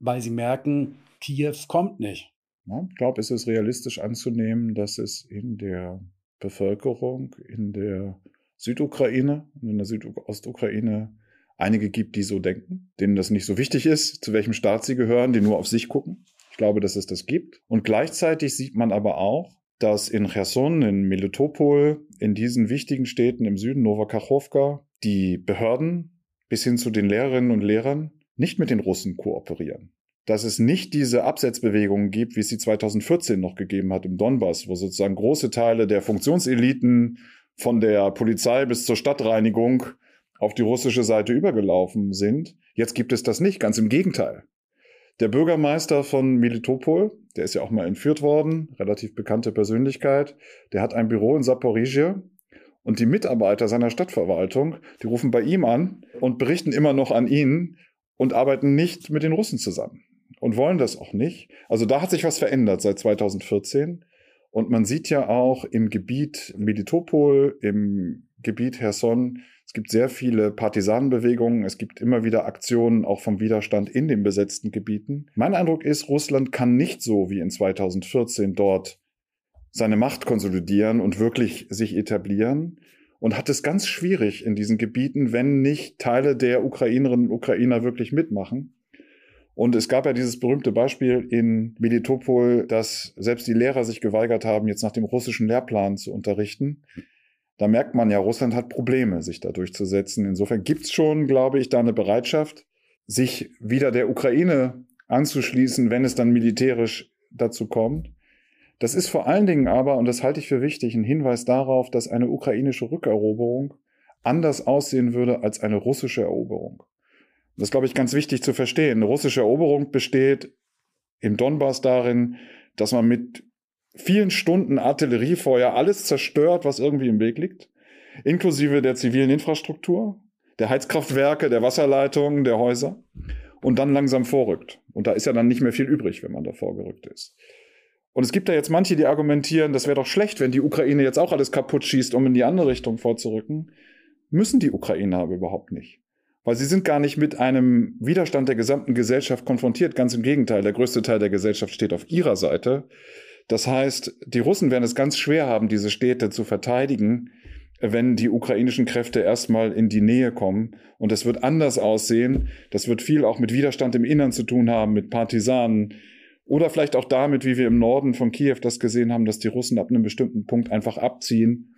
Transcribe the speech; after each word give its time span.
weil 0.00 0.20
sie 0.20 0.30
merken, 0.30 0.96
Kiew 1.20 1.56
kommt 1.66 1.98
nicht. 1.98 2.33
Ja, 2.66 2.86
ich 2.88 2.96
glaube, 2.96 3.20
es 3.20 3.30
ist 3.30 3.46
realistisch 3.46 3.98
anzunehmen, 3.98 4.74
dass 4.74 4.98
es 4.98 5.24
in 5.28 5.58
der 5.58 6.00
Bevölkerung, 6.40 7.34
in 7.46 7.72
der 7.72 8.18
Südukraine 8.56 9.46
und 9.60 9.68
in 9.68 9.76
der 9.76 9.84
Südostukraine 9.84 11.14
einige 11.58 11.90
gibt, 11.90 12.16
die 12.16 12.22
so 12.22 12.38
denken, 12.38 12.90
denen 13.00 13.16
das 13.16 13.30
nicht 13.30 13.44
so 13.44 13.58
wichtig 13.58 13.86
ist, 13.86 14.24
zu 14.24 14.32
welchem 14.32 14.54
Staat 14.54 14.84
sie 14.84 14.96
gehören, 14.96 15.32
die 15.32 15.40
nur 15.40 15.58
auf 15.58 15.66
sich 15.66 15.88
gucken. 15.88 16.24
Ich 16.50 16.56
glaube, 16.56 16.80
dass 16.80 16.96
es 16.96 17.06
das 17.06 17.26
gibt. 17.26 17.60
Und 17.68 17.84
gleichzeitig 17.84 18.56
sieht 18.56 18.76
man 18.76 18.92
aber 18.92 19.18
auch, 19.18 19.56
dass 19.78 20.08
in 20.08 20.28
Cherson, 20.28 20.82
in 20.82 21.02
Melitopol, 21.02 22.06
in 22.18 22.34
diesen 22.34 22.70
wichtigen 22.70 23.06
Städten 23.06 23.44
im 23.44 23.58
Süden, 23.58 23.82
Novakachowka, 23.82 24.86
die 25.02 25.36
Behörden 25.36 26.22
bis 26.48 26.64
hin 26.64 26.78
zu 26.78 26.90
den 26.90 27.08
Lehrerinnen 27.08 27.50
und 27.50 27.60
Lehrern 27.60 28.12
nicht 28.36 28.58
mit 28.58 28.70
den 28.70 28.80
Russen 28.80 29.16
kooperieren 29.16 29.92
dass 30.26 30.44
es 30.44 30.58
nicht 30.58 30.94
diese 30.94 31.24
Absetzbewegungen 31.24 32.10
gibt, 32.10 32.36
wie 32.36 32.40
es 32.40 32.48
sie 32.48 32.58
2014 32.58 33.38
noch 33.38 33.56
gegeben 33.56 33.92
hat 33.92 34.06
im 34.06 34.16
Donbass, 34.16 34.68
wo 34.68 34.74
sozusagen 34.74 35.14
große 35.14 35.50
Teile 35.50 35.86
der 35.86 36.02
Funktionseliten 36.02 37.18
von 37.56 37.80
der 37.80 38.10
Polizei 38.10 38.64
bis 38.64 38.86
zur 38.86 38.96
Stadtreinigung 38.96 39.84
auf 40.38 40.54
die 40.54 40.62
russische 40.62 41.04
Seite 41.04 41.32
übergelaufen 41.32 42.12
sind. 42.12 42.56
Jetzt 42.74 42.94
gibt 42.94 43.12
es 43.12 43.22
das 43.22 43.40
nicht, 43.40 43.60
ganz 43.60 43.78
im 43.78 43.88
Gegenteil. 43.88 44.44
Der 45.20 45.28
Bürgermeister 45.28 46.02
von 46.02 46.36
Militopol, 46.36 47.12
der 47.36 47.44
ist 47.44 47.54
ja 47.54 47.62
auch 47.62 47.70
mal 47.70 47.86
entführt 47.86 48.20
worden, 48.20 48.74
relativ 48.80 49.14
bekannte 49.14 49.52
Persönlichkeit, 49.52 50.36
der 50.72 50.82
hat 50.82 50.94
ein 50.94 51.08
Büro 51.08 51.36
in 51.36 51.44
Saporizhia 51.44 52.20
und 52.82 52.98
die 52.98 53.06
Mitarbeiter 53.06 53.68
seiner 53.68 53.90
Stadtverwaltung, 53.90 54.76
die 55.02 55.06
rufen 55.06 55.30
bei 55.30 55.42
ihm 55.42 55.64
an 55.64 56.04
und 56.20 56.38
berichten 56.38 56.72
immer 56.72 56.94
noch 56.94 57.12
an 57.12 57.28
ihn 57.28 57.76
und 58.16 58.32
arbeiten 58.32 58.74
nicht 58.74 59.10
mit 59.10 59.22
den 59.22 59.32
Russen 59.32 59.58
zusammen 59.58 60.02
und 60.40 60.56
wollen 60.56 60.78
das 60.78 60.96
auch 60.96 61.12
nicht. 61.12 61.50
Also 61.68 61.86
da 61.86 62.02
hat 62.02 62.10
sich 62.10 62.24
was 62.24 62.38
verändert 62.38 62.82
seit 62.82 62.98
2014. 62.98 64.04
Und 64.50 64.70
man 64.70 64.84
sieht 64.84 65.10
ja 65.10 65.28
auch 65.28 65.64
im 65.64 65.88
Gebiet 65.88 66.54
Melitopol, 66.56 67.58
im 67.60 68.28
Gebiet 68.42 68.80
Herson, 68.80 69.42
es 69.66 69.72
gibt 69.72 69.90
sehr 69.90 70.08
viele 70.08 70.52
Partisanenbewegungen, 70.52 71.64
es 71.64 71.78
gibt 71.78 72.00
immer 72.00 72.22
wieder 72.22 72.44
Aktionen 72.44 73.04
auch 73.04 73.20
vom 73.20 73.40
Widerstand 73.40 73.88
in 73.88 74.08
den 74.08 74.22
besetzten 74.22 74.70
Gebieten. 74.70 75.26
Mein 75.34 75.54
Eindruck 75.54 75.84
ist, 75.84 76.08
Russland 76.08 76.52
kann 76.52 76.76
nicht 76.76 77.02
so 77.02 77.30
wie 77.30 77.40
in 77.40 77.50
2014 77.50 78.54
dort 78.54 79.00
seine 79.70 79.96
Macht 79.96 80.26
konsolidieren 80.26 81.00
und 81.00 81.18
wirklich 81.18 81.66
sich 81.70 81.96
etablieren 81.96 82.78
und 83.18 83.36
hat 83.36 83.48
es 83.48 83.62
ganz 83.62 83.86
schwierig 83.86 84.44
in 84.44 84.54
diesen 84.54 84.78
Gebieten, 84.78 85.32
wenn 85.32 85.62
nicht 85.62 85.98
Teile 85.98 86.36
der 86.36 86.64
Ukrainerinnen 86.64 87.28
und 87.28 87.34
Ukrainer 87.34 87.82
wirklich 87.82 88.12
mitmachen. 88.12 88.74
Und 89.54 89.76
es 89.76 89.88
gab 89.88 90.04
ja 90.04 90.12
dieses 90.12 90.40
berühmte 90.40 90.72
Beispiel 90.72 91.26
in 91.30 91.76
Melitopol, 91.78 92.66
dass 92.66 93.14
selbst 93.16 93.46
die 93.46 93.52
Lehrer 93.52 93.84
sich 93.84 94.00
geweigert 94.00 94.44
haben, 94.44 94.66
jetzt 94.66 94.82
nach 94.82 94.92
dem 94.92 95.04
russischen 95.04 95.46
Lehrplan 95.46 95.96
zu 95.96 96.12
unterrichten. 96.12 96.82
Da 97.56 97.68
merkt 97.68 97.94
man 97.94 98.10
ja, 98.10 98.18
Russland 98.18 98.54
hat 98.54 98.68
Probleme, 98.68 99.22
sich 99.22 99.38
da 99.38 99.52
durchzusetzen. 99.52 100.26
Insofern 100.26 100.64
gibt 100.64 100.84
es 100.84 100.92
schon, 100.92 101.28
glaube 101.28 101.60
ich, 101.60 101.68
da 101.68 101.78
eine 101.78 101.92
Bereitschaft, 101.92 102.66
sich 103.06 103.50
wieder 103.60 103.92
der 103.92 104.10
Ukraine 104.10 104.84
anzuschließen, 105.06 105.88
wenn 105.90 106.04
es 106.04 106.16
dann 106.16 106.30
militärisch 106.30 107.12
dazu 107.30 107.68
kommt. 107.68 108.10
Das 108.80 108.96
ist 108.96 109.08
vor 109.08 109.28
allen 109.28 109.46
Dingen 109.46 109.68
aber, 109.68 109.96
und 109.98 110.06
das 110.06 110.24
halte 110.24 110.40
ich 110.40 110.48
für 110.48 110.62
wichtig, 110.62 110.96
ein 110.96 111.04
Hinweis 111.04 111.44
darauf, 111.44 111.90
dass 111.90 112.08
eine 112.08 112.28
ukrainische 112.28 112.90
Rückeroberung 112.90 113.74
anders 114.24 114.66
aussehen 114.66 115.14
würde 115.14 115.44
als 115.44 115.60
eine 115.60 115.76
russische 115.76 116.22
Eroberung. 116.22 116.82
Das 117.56 117.68
ist, 117.68 117.70
glaube 117.70 117.86
ich, 117.86 117.94
ganz 117.94 118.12
wichtig 118.14 118.42
zu 118.42 118.52
verstehen. 118.52 118.98
Eine 118.98 119.04
russische 119.04 119.40
Eroberung 119.40 119.90
besteht 119.90 120.52
im 121.20 121.36
Donbass 121.36 121.80
darin, 121.80 122.36
dass 122.76 122.92
man 122.92 123.06
mit 123.06 123.44
vielen 123.94 124.30
Stunden 124.30 124.78
Artilleriefeuer 124.78 125.74
alles 125.74 126.04
zerstört, 126.04 126.64
was 126.64 126.80
irgendwie 126.80 127.08
im 127.08 127.20
Weg 127.20 127.38
liegt, 127.38 127.70
inklusive 128.24 128.82
der 128.82 128.96
zivilen 128.96 129.30
Infrastruktur, 129.30 130.20
der 130.58 130.68
Heizkraftwerke, 130.68 131.48
der 131.48 131.62
Wasserleitungen, 131.62 132.44
der 132.44 132.58
Häuser 132.58 133.02
und 133.62 133.78
dann 133.78 133.92
langsam 133.92 134.24
vorrückt. 134.24 134.80
Und 134.92 135.06
da 135.06 135.12
ist 135.12 135.26
ja 135.26 135.32
dann 135.32 135.48
nicht 135.48 135.60
mehr 135.60 135.72
viel 135.72 135.86
übrig, 135.86 136.22
wenn 136.22 136.32
man 136.32 136.44
da 136.44 136.52
vorgerückt 136.52 137.06
ist. 137.06 137.36
Und 138.12 138.22
es 138.22 138.30
gibt 138.30 138.48
da 138.48 138.52
jetzt 138.52 138.70
manche, 138.70 138.94
die 138.94 139.06
argumentieren, 139.06 139.72
das 139.72 139.86
wäre 139.86 139.96
doch 139.96 140.06
schlecht, 140.06 140.38
wenn 140.38 140.52
die 140.52 140.60
Ukraine 140.60 141.02
jetzt 141.02 141.18
auch 141.18 141.32
alles 141.32 141.50
kaputt 141.50 141.84
schießt, 141.84 142.14
um 142.14 142.26
in 142.26 142.34
die 142.34 142.44
andere 142.44 142.68
Richtung 142.68 142.98
vorzurücken. 142.98 143.72
Müssen 144.30 144.60
die 144.60 144.70
Ukrainer 144.70 145.18
aber 145.18 145.34
überhaupt 145.34 145.72
nicht. 145.72 146.03
Weil 146.44 146.56
sie 146.56 146.66
sind 146.66 146.84
gar 146.84 147.00
nicht 147.00 147.16
mit 147.16 147.38
einem 147.40 147.96
Widerstand 148.00 148.48
der 148.48 148.56
gesamten 148.56 148.94
Gesellschaft 148.94 149.46
konfrontiert. 149.46 149.96
Ganz 149.96 150.14
im 150.14 150.22
Gegenteil, 150.22 150.62
der 150.62 150.74
größte 150.74 151.00
Teil 151.02 151.18
der 151.18 151.30
Gesellschaft 151.30 151.72
steht 151.72 151.92
auf 151.92 152.10
ihrer 152.10 152.36
Seite. 152.36 152.84
Das 153.48 153.66
heißt, 153.66 154.14
die 154.26 154.40
Russen 154.40 154.70
werden 154.70 154.84
es 154.84 154.94
ganz 154.94 155.18
schwer 155.18 155.46
haben, 155.46 155.68
diese 155.68 155.90
Städte 155.90 156.30
zu 156.30 156.44
verteidigen, 156.44 157.30
wenn 157.80 158.16
die 158.16 158.28
ukrainischen 158.28 158.84
Kräfte 158.84 159.20
erstmal 159.20 159.72
in 159.72 159.88
die 159.88 160.00
Nähe 160.00 160.32
kommen. 160.32 160.76
Und 160.98 161.12
das 161.12 161.26
wird 161.26 161.42
anders 161.42 161.78
aussehen. 161.78 162.48
Das 162.70 162.88
wird 162.88 163.02
viel 163.02 163.24
auch 163.24 163.38
mit 163.38 163.52
Widerstand 163.52 163.94
im 163.94 164.04
Innern 164.04 164.32
zu 164.32 164.44
tun 164.44 164.70
haben, 164.70 164.92
mit 164.92 165.10
Partisanen. 165.10 165.94
Oder 166.46 166.68
vielleicht 166.68 166.94
auch 166.94 167.06
damit, 167.06 167.44
wie 167.44 167.56
wir 167.56 167.66
im 167.66 167.78
Norden 167.78 168.14
von 168.14 168.32
Kiew 168.32 168.56
das 168.60 168.78
gesehen 168.78 169.12
haben, 169.12 169.24
dass 169.24 169.38
die 169.38 169.48
Russen 169.48 169.78
ab 169.78 169.88
einem 169.88 170.02
bestimmten 170.02 170.46
Punkt 170.46 170.70
einfach 170.70 170.98
abziehen. 170.98 171.74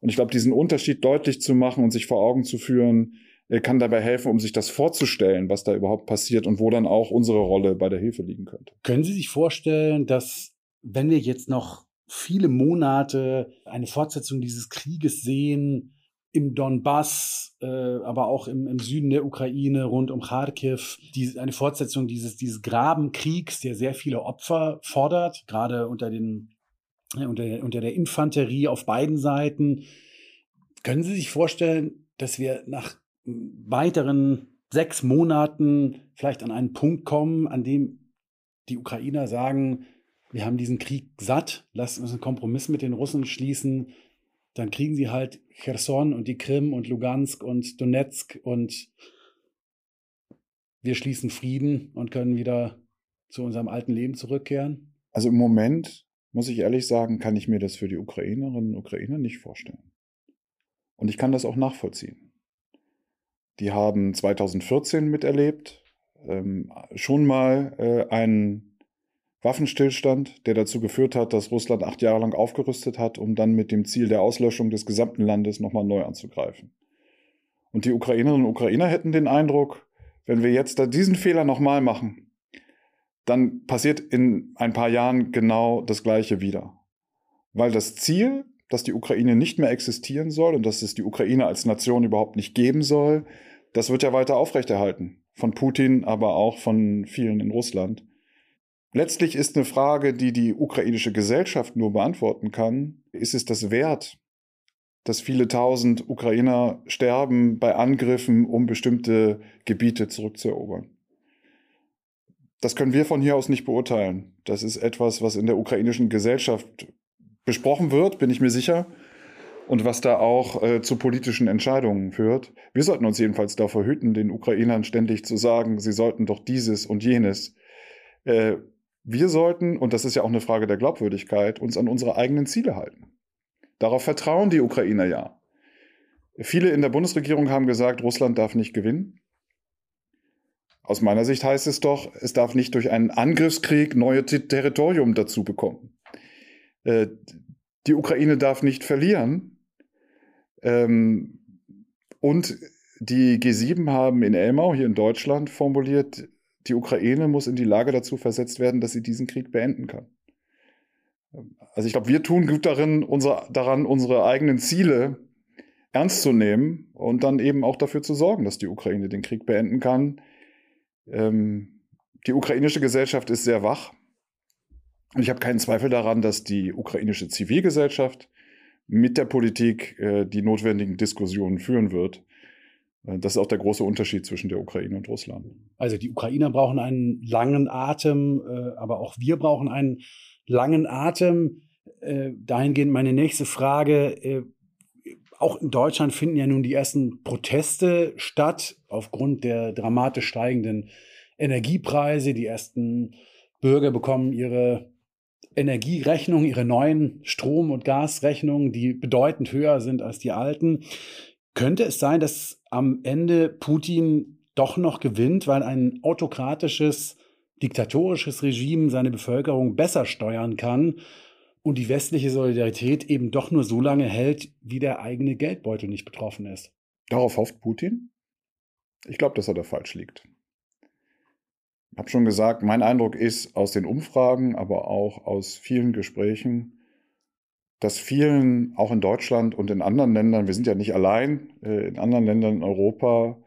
Und 0.00 0.08
ich 0.08 0.16
glaube, 0.16 0.32
diesen 0.32 0.52
Unterschied 0.52 1.04
deutlich 1.04 1.40
zu 1.40 1.54
machen 1.54 1.84
und 1.84 1.90
sich 1.90 2.06
vor 2.06 2.22
Augen 2.22 2.44
zu 2.44 2.58
führen, 2.58 3.14
kann 3.48 3.78
dabei 3.78 4.00
helfen, 4.00 4.30
um 4.30 4.40
sich 4.40 4.52
das 4.52 4.70
vorzustellen, 4.70 5.48
was 5.48 5.64
da 5.64 5.74
überhaupt 5.74 6.06
passiert 6.06 6.46
und 6.46 6.58
wo 6.58 6.70
dann 6.70 6.86
auch 6.86 7.10
unsere 7.10 7.38
Rolle 7.38 7.74
bei 7.74 7.88
der 7.88 8.00
Hilfe 8.00 8.22
liegen 8.22 8.44
könnte. 8.44 8.72
Können 8.82 9.04
Sie 9.04 9.12
sich 9.12 9.28
vorstellen, 9.28 10.06
dass 10.06 10.52
wenn 10.82 11.10
wir 11.10 11.18
jetzt 11.18 11.48
noch 11.48 11.86
viele 12.08 12.48
Monate 12.48 13.52
eine 13.64 13.86
Fortsetzung 13.86 14.40
dieses 14.40 14.68
Krieges 14.68 15.22
sehen, 15.22 15.92
im 16.36 16.54
Donbass, 16.54 17.56
äh, 17.62 17.66
aber 17.66 18.26
auch 18.28 18.46
im, 18.46 18.66
im, 18.66 18.78
Süden 18.78 19.08
der 19.08 19.24
Ukraine, 19.24 19.84
rund 19.84 20.10
um 20.10 20.20
Kharkiv, 20.20 20.98
die, 21.14 21.38
eine 21.38 21.52
Fortsetzung 21.52 22.06
dieses, 22.06 22.36
dieses 22.36 22.60
Grabenkriegs, 22.60 23.60
der 23.60 23.74
sehr 23.74 23.94
viele 23.94 24.22
Opfer 24.22 24.78
fordert, 24.82 25.44
gerade 25.46 25.88
unter, 25.88 26.10
den, 26.10 26.50
äh, 27.16 27.24
unter, 27.24 27.62
unter 27.62 27.80
der 27.80 27.94
Infanterie 27.94 28.68
auf 28.68 28.84
beiden 28.84 29.16
Seiten. 29.16 29.84
Können 30.82 31.02
Sie 31.02 31.14
sich 31.14 31.30
vorstellen, 31.30 32.06
dass 32.18 32.38
wir 32.38 32.64
nach 32.66 32.96
weiteren 33.26 34.48
sechs 34.72 35.02
Monaten 35.02 36.00
vielleicht 36.14 36.42
an 36.42 36.50
einen 36.50 36.72
Punkt 36.72 37.04
kommen, 37.04 37.46
an 37.46 37.64
dem 37.64 38.12
die 38.68 38.78
Ukrainer 38.78 39.26
sagen, 39.26 39.86
wir 40.32 40.44
haben 40.44 40.56
diesen 40.56 40.78
Krieg 40.78 41.10
satt, 41.20 41.68
lasst 41.72 41.98
uns 41.98 42.10
einen 42.10 42.20
Kompromiss 42.20 42.68
mit 42.68 42.82
den 42.82 42.92
Russen 42.92 43.24
schließen, 43.24 43.92
dann 44.54 44.70
kriegen 44.70 44.96
sie 44.96 45.08
halt 45.08 45.40
Cherson 45.50 46.12
und 46.12 46.28
die 46.28 46.38
Krim 46.38 46.72
und 46.72 46.88
Lugansk 46.88 47.42
und 47.42 47.80
Donetsk 47.80 48.38
und 48.42 48.88
wir 50.82 50.94
schließen 50.94 51.30
Frieden 51.30 51.90
und 51.94 52.10
können 52.10 52.36
wieder 52.36 52.80
zu 53.28 53.42
unserem 53.42 53.68
alten 53.68 53.92
Leben 53.92 54.14
zurückkehren? 54.14 54.94
Also 55.12 55.28
im 55.28 55.36
Moment, 55.36 56.06
muss 56.32 56.48
ich 56.48 56.58
ehrlich 56.58 56.86
sagen, 56.86 57.18
kann 57.18 57.36
ich 57.36 57.48
mir 57.48 57.58
das 57.58 57.76
für 57.76 57.88
die 57.88 57.96
Ukrainerinnen 57.96 58.74
und 58.74 58.76
Ukrainer 58.76 59.18
nicht 59.18 59.38
vorstellen. 59.38 59.90
Und 60.96 61.08
ich 61.08 61.18
kann 61.18 61.32
das 61.32 61.44
auch 61.44 61.56
nachvollziehen. 61.56 62.25
Die 63.60 63.72
haben 63.72 64.12
2014 64.12 65.08
miterlebt, 65.08 65.82
ähm, 66.28 66.72
schon 66.94 67.24
mal 67.24 67.74
äh, 67.78 68.12
einen 68.12 68.76
Waffenstillstand, 69.42 70.46
der 70.46 70.54
dazu 70.54 70.80
geführt 70.80 71.14
hat, 71.14 71.32
dass 71.32 71.50
Russland 71.50 71.84
acht 71.84 72.02
Jahre 72.02 72.20
lang 72.20 72.34
aufgerüstet 72.34 72.98
hat, 72.98 73.16
um 73.16 73.34
dann 73.34 73.52
mit 73.52 73.70
dem 73.70 73.84
Ziel 73.84 74.08
der 74.08 74.20
Auslöschung 74.20 74.70
des 74.70 74.86
gesamten 74.86 75.22
Landes 75.22 75.60
nochmal 75.60 75.84
neu 75.84 76.04
anzugreifen. 76.04 76.72
Und 77.72 77.84
die 77.84 77.92
Ukrainerinnen 77.92 78.44
und 78.44 78.50
Ukrainer 78.50 78.88
hätten 78.88 79.12
den 79.12 79.28
Eindruck, 79.28 79.86
wenn 80.24 80.42
wir 80.42 80.50
jetzt 80.50 80.78
da 80.78 80.86
diesen 80.86 81.14
Fehler 81.14 81.44
nochmal 81.44 81.80
machen, 81.80 82.32
dann 83.24 83.66
passiert 83.66 84.00
in 84.00 84.52
ein 84.56 84.72
paar 84.72 84.88
Jahren 84.88 85.32
genau 85.32 85.82
das 85.82 86.02
Gleiche 86.02 86.40
wieder. 86.40 86.80
Weil 87.52 87.70
das 87.70 87.94
Ziel, 87.94 88.44
dass 88.68 88.82
die 88.82 88.94
Ukraine 88.94 89.36
nicht 89.36 89.58
mehr 89.58 89.70
existieren 89.70 90.30
soll 90.30 90.54
und 90.54 90.64
dass 90.64 90.82
es 90.82 90.94
die 90.94 91.02
Ukraine 91.02 91.46
als 91.46 91.66
Nation 91.66 92.04
überhaupt 92.04 92.36
nicht 92.36 92.54
geben 92.54 92.82
soll, 92.82 93.26
das 93.76 93.90
wird 93.90 94.02
ja 94.02 94.14
weiter 94.14 94.38
aufrechterhalten. 94.38 95.22
Von 95.34 95.52
Putin, 95.52 96.04
aber 96.04 96.34
auch 96.34 96.56
von 96.56 97.04
vielen 97.04 97.40
in 97.40 97.50
Russland. 97.50 98.06
Letztlich 98.94 99.36
ist 99.36 99.54
eine 99.54 99.66
Frage, 99.66 100.14
die 100.14 100.32
die 100.32 100.54
ukrainische 100.54 101.12
Gesellschaft 101.12 101.76
nur 101.76 101.92
beantworten 101.92 102.52
kann. 102.52 103.02
Ist 103.12 103.34
es 103.34 103.44
das 103.44 103.70
wert, 103.70 104.16
dass 105.04 105.20
viele 105.20 105.46
tausend 105.46 106.08
Ukrainer 106.08 106.80
sterben 106.86 107.58
bei 107.58 107.74
Angriffen, 107.74 108.46
um 108.46 108.64
bestimmte 108.64 109.40
Gebiete 109.66 110.08
zurückzuerobern? 110.08 110.88
Das 112.62 112.76
können 112.76 112.94
wir 112.94 113.04
von 113.04 113.20
hier 113.20 113.36
aus 113.36 113.50
nicht 113.50 113.66
beurteilen. 113.66 114.38
Das 114.44 114.62
ist 114.62 114.78
etwas, 114.78 115.20
was 115.20 115.36
in 115.36 115.44
der 115.44 115.58
ukrainischen 115.58 116.08
Gesellschaft 116.08 116.86
besprochen 117.44 117.90
wird, 117.90 118.18
bin 118.18 118.30
ich 118.30 118.40
mir 118.40 118.48
sicher, 118.48 118.86
und 119.68 119.84
was 119.84 120.00
da 120.00 120.18
auch 120.18 120.62
äh, 120.62 120.80
zu 120.82 120.96
politischen 120.96 121.48
Entscheidungen 121.48 122.12
führt. 122.12 122.52
Wir 122.72 122.82
sollten 122.82 123.04
uns 123.04 123.18
jedenfalls 123.18 123.56
davor 123.56 123.84
hüten, 123.84 124.14
den 124.14 124.30
Ukrainern 124.30 124.84
ständig 124.84 125.24
zu 125.24 125.36
sagen, 125.36 125.78
sie 125.78 125.92
sollten 125.92 126.26
doch 126.26 126.40
dieses 126.40 126.86
und 126.86 127.02
jenes. 127.04 127.54
Äh, 128.24 128.56
wir 129.02 129.28
sollten, 129.28 129.76
und 129.76 129.92
das 129.92 130.04
ist 130.04 130.16
ja 130.16 130.22
auch 130.22 130.28
eine 130.28 130.40
Frage 130.40 130.66
der 130.66 130.76
Glaubwürdigkeit, 130.76 131.60
uns 131.60 131.76
an 131.76 131.88
unsere 131.88 132.16
eigenen 132.16 132.46
Ziele 132.46 132.76
halten. 132.76 133.12
Darauf 133.78 134.02
vertrauen 134.02 134.50
die 134.50 134.60
Ukrainer 134.60 135.04
ja. 135.04 135.40
Viele 136.40 136.70
in 136.70 136.82
der 136.82 136.88
Bundesregierung 136.88 137.50
haben 137.50 137.66
gesagt, 137.66 138.02
Russland 138.02 138.36
darf 138.38 138.54
nicht 138.54 138.74
gewinnen. 138.74 139.20
Aus 140.82 141.02
meiner 141.02 141.24
Sicht 141.24 141.42
heißt 141.42 141.66
es 141.66 141.80
doch, 141.80 142.14
es 142.14 142.32
darf 142.32 142.54
nicht 142.54 142.74
durch 142.74 142.90
einen 142.90 143.10
Angriffskrieg 143.10 143.96
neue 143.96 144.24
Territorium 144.24 145.14
dazu 145.14 145.42
bekommen. 145.42 145.96
Äh, 146.84 147.08
die 147.86 147.94
Ukraine 147.94 148.36
darf 148.36 148.62
nicht 148.62 148.84
verlieren. 148.84 149.55
Ähm, 150.66 151.38
und 152.20 152.58
die 152.98 153.38
G7 153.38 153.88
haben 153.90 154.22
in 154.22 154.34
Elmau 154.34 154.74
hier 154.74 154.86
in 154.86 154.94
Deutschland 154.94 155.48
formuliert, 155.48 156.28
die 156.66 156.74
Ukraine 156.74 157.28
muss 157.28 157.46
in 157.46 157.54
die 157.54 157.64
Lage 157.64 157.92
dazu 157.92 158.16
versetzt 158.16 158.58
werden, 158.58 158.80
dass 158.80 158.92
sie 158.92 159.02
diesen 159.02 159.28
Krieg 159.28 159.52
beenden 159.52 159.86
kann. 159.86 160.06
Also 161.74 161.86
ich 161.86 161.92
glaube, 161.92 162.08
wir 162.08 162.22
tun 162.22 162.46
gut 162.46 162.66
darin, 162.66 163.04
unsere, 163.04 163.46
daran, 163.52 163.86
unsere 163.86 164.24
eigenen 164.24 164.58
Ziele 164.58 165.18
ernst 165.92 166.22
zu 166.22 166.32
nehmen 166.32 166.90
und 166.94 167.22
dann 167.22 167.38
eben 167.38 167.62
auch 167.62 167.76
dafür 167.76 168.02
zu 168.02 168.14
sorgen, 168.14 168.44
dass 168.44 168.58
die 168.58 168.66
Ukraine 168.66 169.08
den 169.08 169.22
Krieg 169.22 169.46
beenden 169.46 169.78
kann. 169.78 170.20
Ähm, 171.06 171.82
die 172.26 172.32
ukrainische 172.32 172.80
Gesellschaft 172.80 173.30
ist 173.30 173.44
sehr 173.44 173.62
wach. 173.62 173.92
Und 175.14 175.22
ich 175.22 175.30
habe 175.30 175.38
keinen 175.38 175.60
Zweifel 175.60 175.90
daran, 175.90 176.22
dass 176.22 176.42
die 176.42 176.72
ukrainische 176.72 177.28
Zivilgesellschaft 177.28 178.28
mit 178.88 179.18
der 179.18 179.24
Politik 179.24 179.98
äh, 179.98 180.24
die 180.24 180.42
notwendigen 180.42 180.96
Diskussionen 180.96 181.58
führen 181.58 181.90
wird. 181.92 182.22
Äh, 183.06 183.18
das 183.18 183.32
ist 183.32 183.38
auch 183.38 183.46
der 183.46 183.58
große 183.58 183.82
Unterschied 183.82 184.26
zwischen 184.26 184.48
der 184.48 184.60
Ukraine 184.60 184.96
und 184.96 185.08
Russland. 185.08 185.46
Also 185.78 185.96
die 185.96 186.10
Ukrainer 186.10 186.50
brauchen 186.50 186.78
einen 186.78 187.22
langen 187.22 187.68
Atem, 187.68 188.42
äh, 188.48 188.76
aber 188.76 189.00
auch 189.00 189.16
wir 189.18 189.36
brauchen 189.36 189.68
einen 189.68 190.00
langen 190.46 190.86
Atem. 190.86 191.62
Äh, 192.00 192.32
dahingehend 192.38 192.92
meine 192.92 193.12
nächste 193.12 193.44
Frage. 193.44 194.44
Auch 195.38 195.60
in 195.60 195.70
Deutschland 195.70 196.14
finden 196.14 196.36
ja 196.36 196.46
nun 196.46 196.62
die 196.62 196.72
ersten 196.72 197.22
Proteste 197.22 198.14
statt 198.16 198.76
aufgrund 198.88 199.44
der 199.44 199.72
dramatisch 199.72 200.26
steigenden 200.26 200.88
Energiepreise. 201.38 202.32
Die 202.32 202.46
ersten 202.46 203.14
Bürger 203.60 203.90
bekommen 203.90 204.32
ihre 204.32 204.90
Energierechnungen, 205.56 206.46
ihre 206.46 206.64
neuen 206.64 207.20
Strom- 207.22 207.70
und 207.70 207.84
Gasrechnungen, 207.84 208.72
die 208.72 208.92
bedeutend 208.92 209.52
höher 209.52 209.80
sind 209.80 210.02
als 210.02 210.18
die 210.18 210.30
alten. 210.30 210.84
Könnte 211.54 211.84
es 211.84 211.98
sein, 211.98 212.20
dass 212.20 212.62
am 212.70 213.00
Ende 213.02 213.48
Putin 213.48 214.38
doch 214.54 214.76
noch 214.76 215.00
gewinnt, 215.00 215.46
weil 215.46 215.62
ein 215.62 216.00
autokratisches, 216.02 217.16
diktatorisches 217.62 218.42
Regime 218.42 218.90
seine 218.90 219.10
Bevölkerung 219.10 219.76
besser 219.76 220.04
steuern 220.04 220.56
kann 220.56 220.96
und 221.62 221.78
die 221.78 221.88
westliche 221.88 222.30
Solidarität 222.30 223.04
eben 223.04 223.30
doch 223.30 223.50
nur 223.50 223.64
so 223.64 223.80
lange 223.80 224.04
hält, 224.04 224.50
wie 224.60 224.78
der 224.78 225.00
eigene 225.00 225.36
Geldbeutel 225.36 225.88
nicht 225.88 226.04
betroffen 226.04 226.46
ist. 226.46 226.70
Darauf 227.08 227.36
hofft 227.36 227.60
Putin? 227.60 228.10
Ich 229.08 229.18
glaube, 229.18 229.34
dass 229.34 229.48
er 229.48 229.54
da 229.54 229.62
falsch 229.62 229.94
liegt. 229.94 230.24
Habe 231.96 232.10
schon 232.10 232.24
gesagt, 232.24 232.62
mein 232.62 232.82
Eindruck 232.82 233.14
ist 233.14 233.56
aus 233.56 233.72
den 233.72 233.86
Umfragen, 233.86 234.54
aber 234.54 234.88
auch 234.88 235.26
aus 235.26 235.56
vielen 235.56 235.92
Gesprächen, 235.92 236.76
dass 237.80 237.98
vielen, 237.98 238.74
auch 238.76 238.90
in 238.90 239.00
Deutschland 239.00 239.54
und 239.54 239.70
in 239.70 239.82
anderen 239.82 240.12
Ländern, 240.12 240.46
wir 240.46 240.54
sind 240.54 240.66
ja 240.66 240.74
nicht 240.74 240.94
allein, 240.94 241.52
äh, 241.62 241.88
in 241.88 241.98
anderen 241.98 242.24
Ländern 242.24 242.56
in 242.56 242.62
Europa 242.62 243.38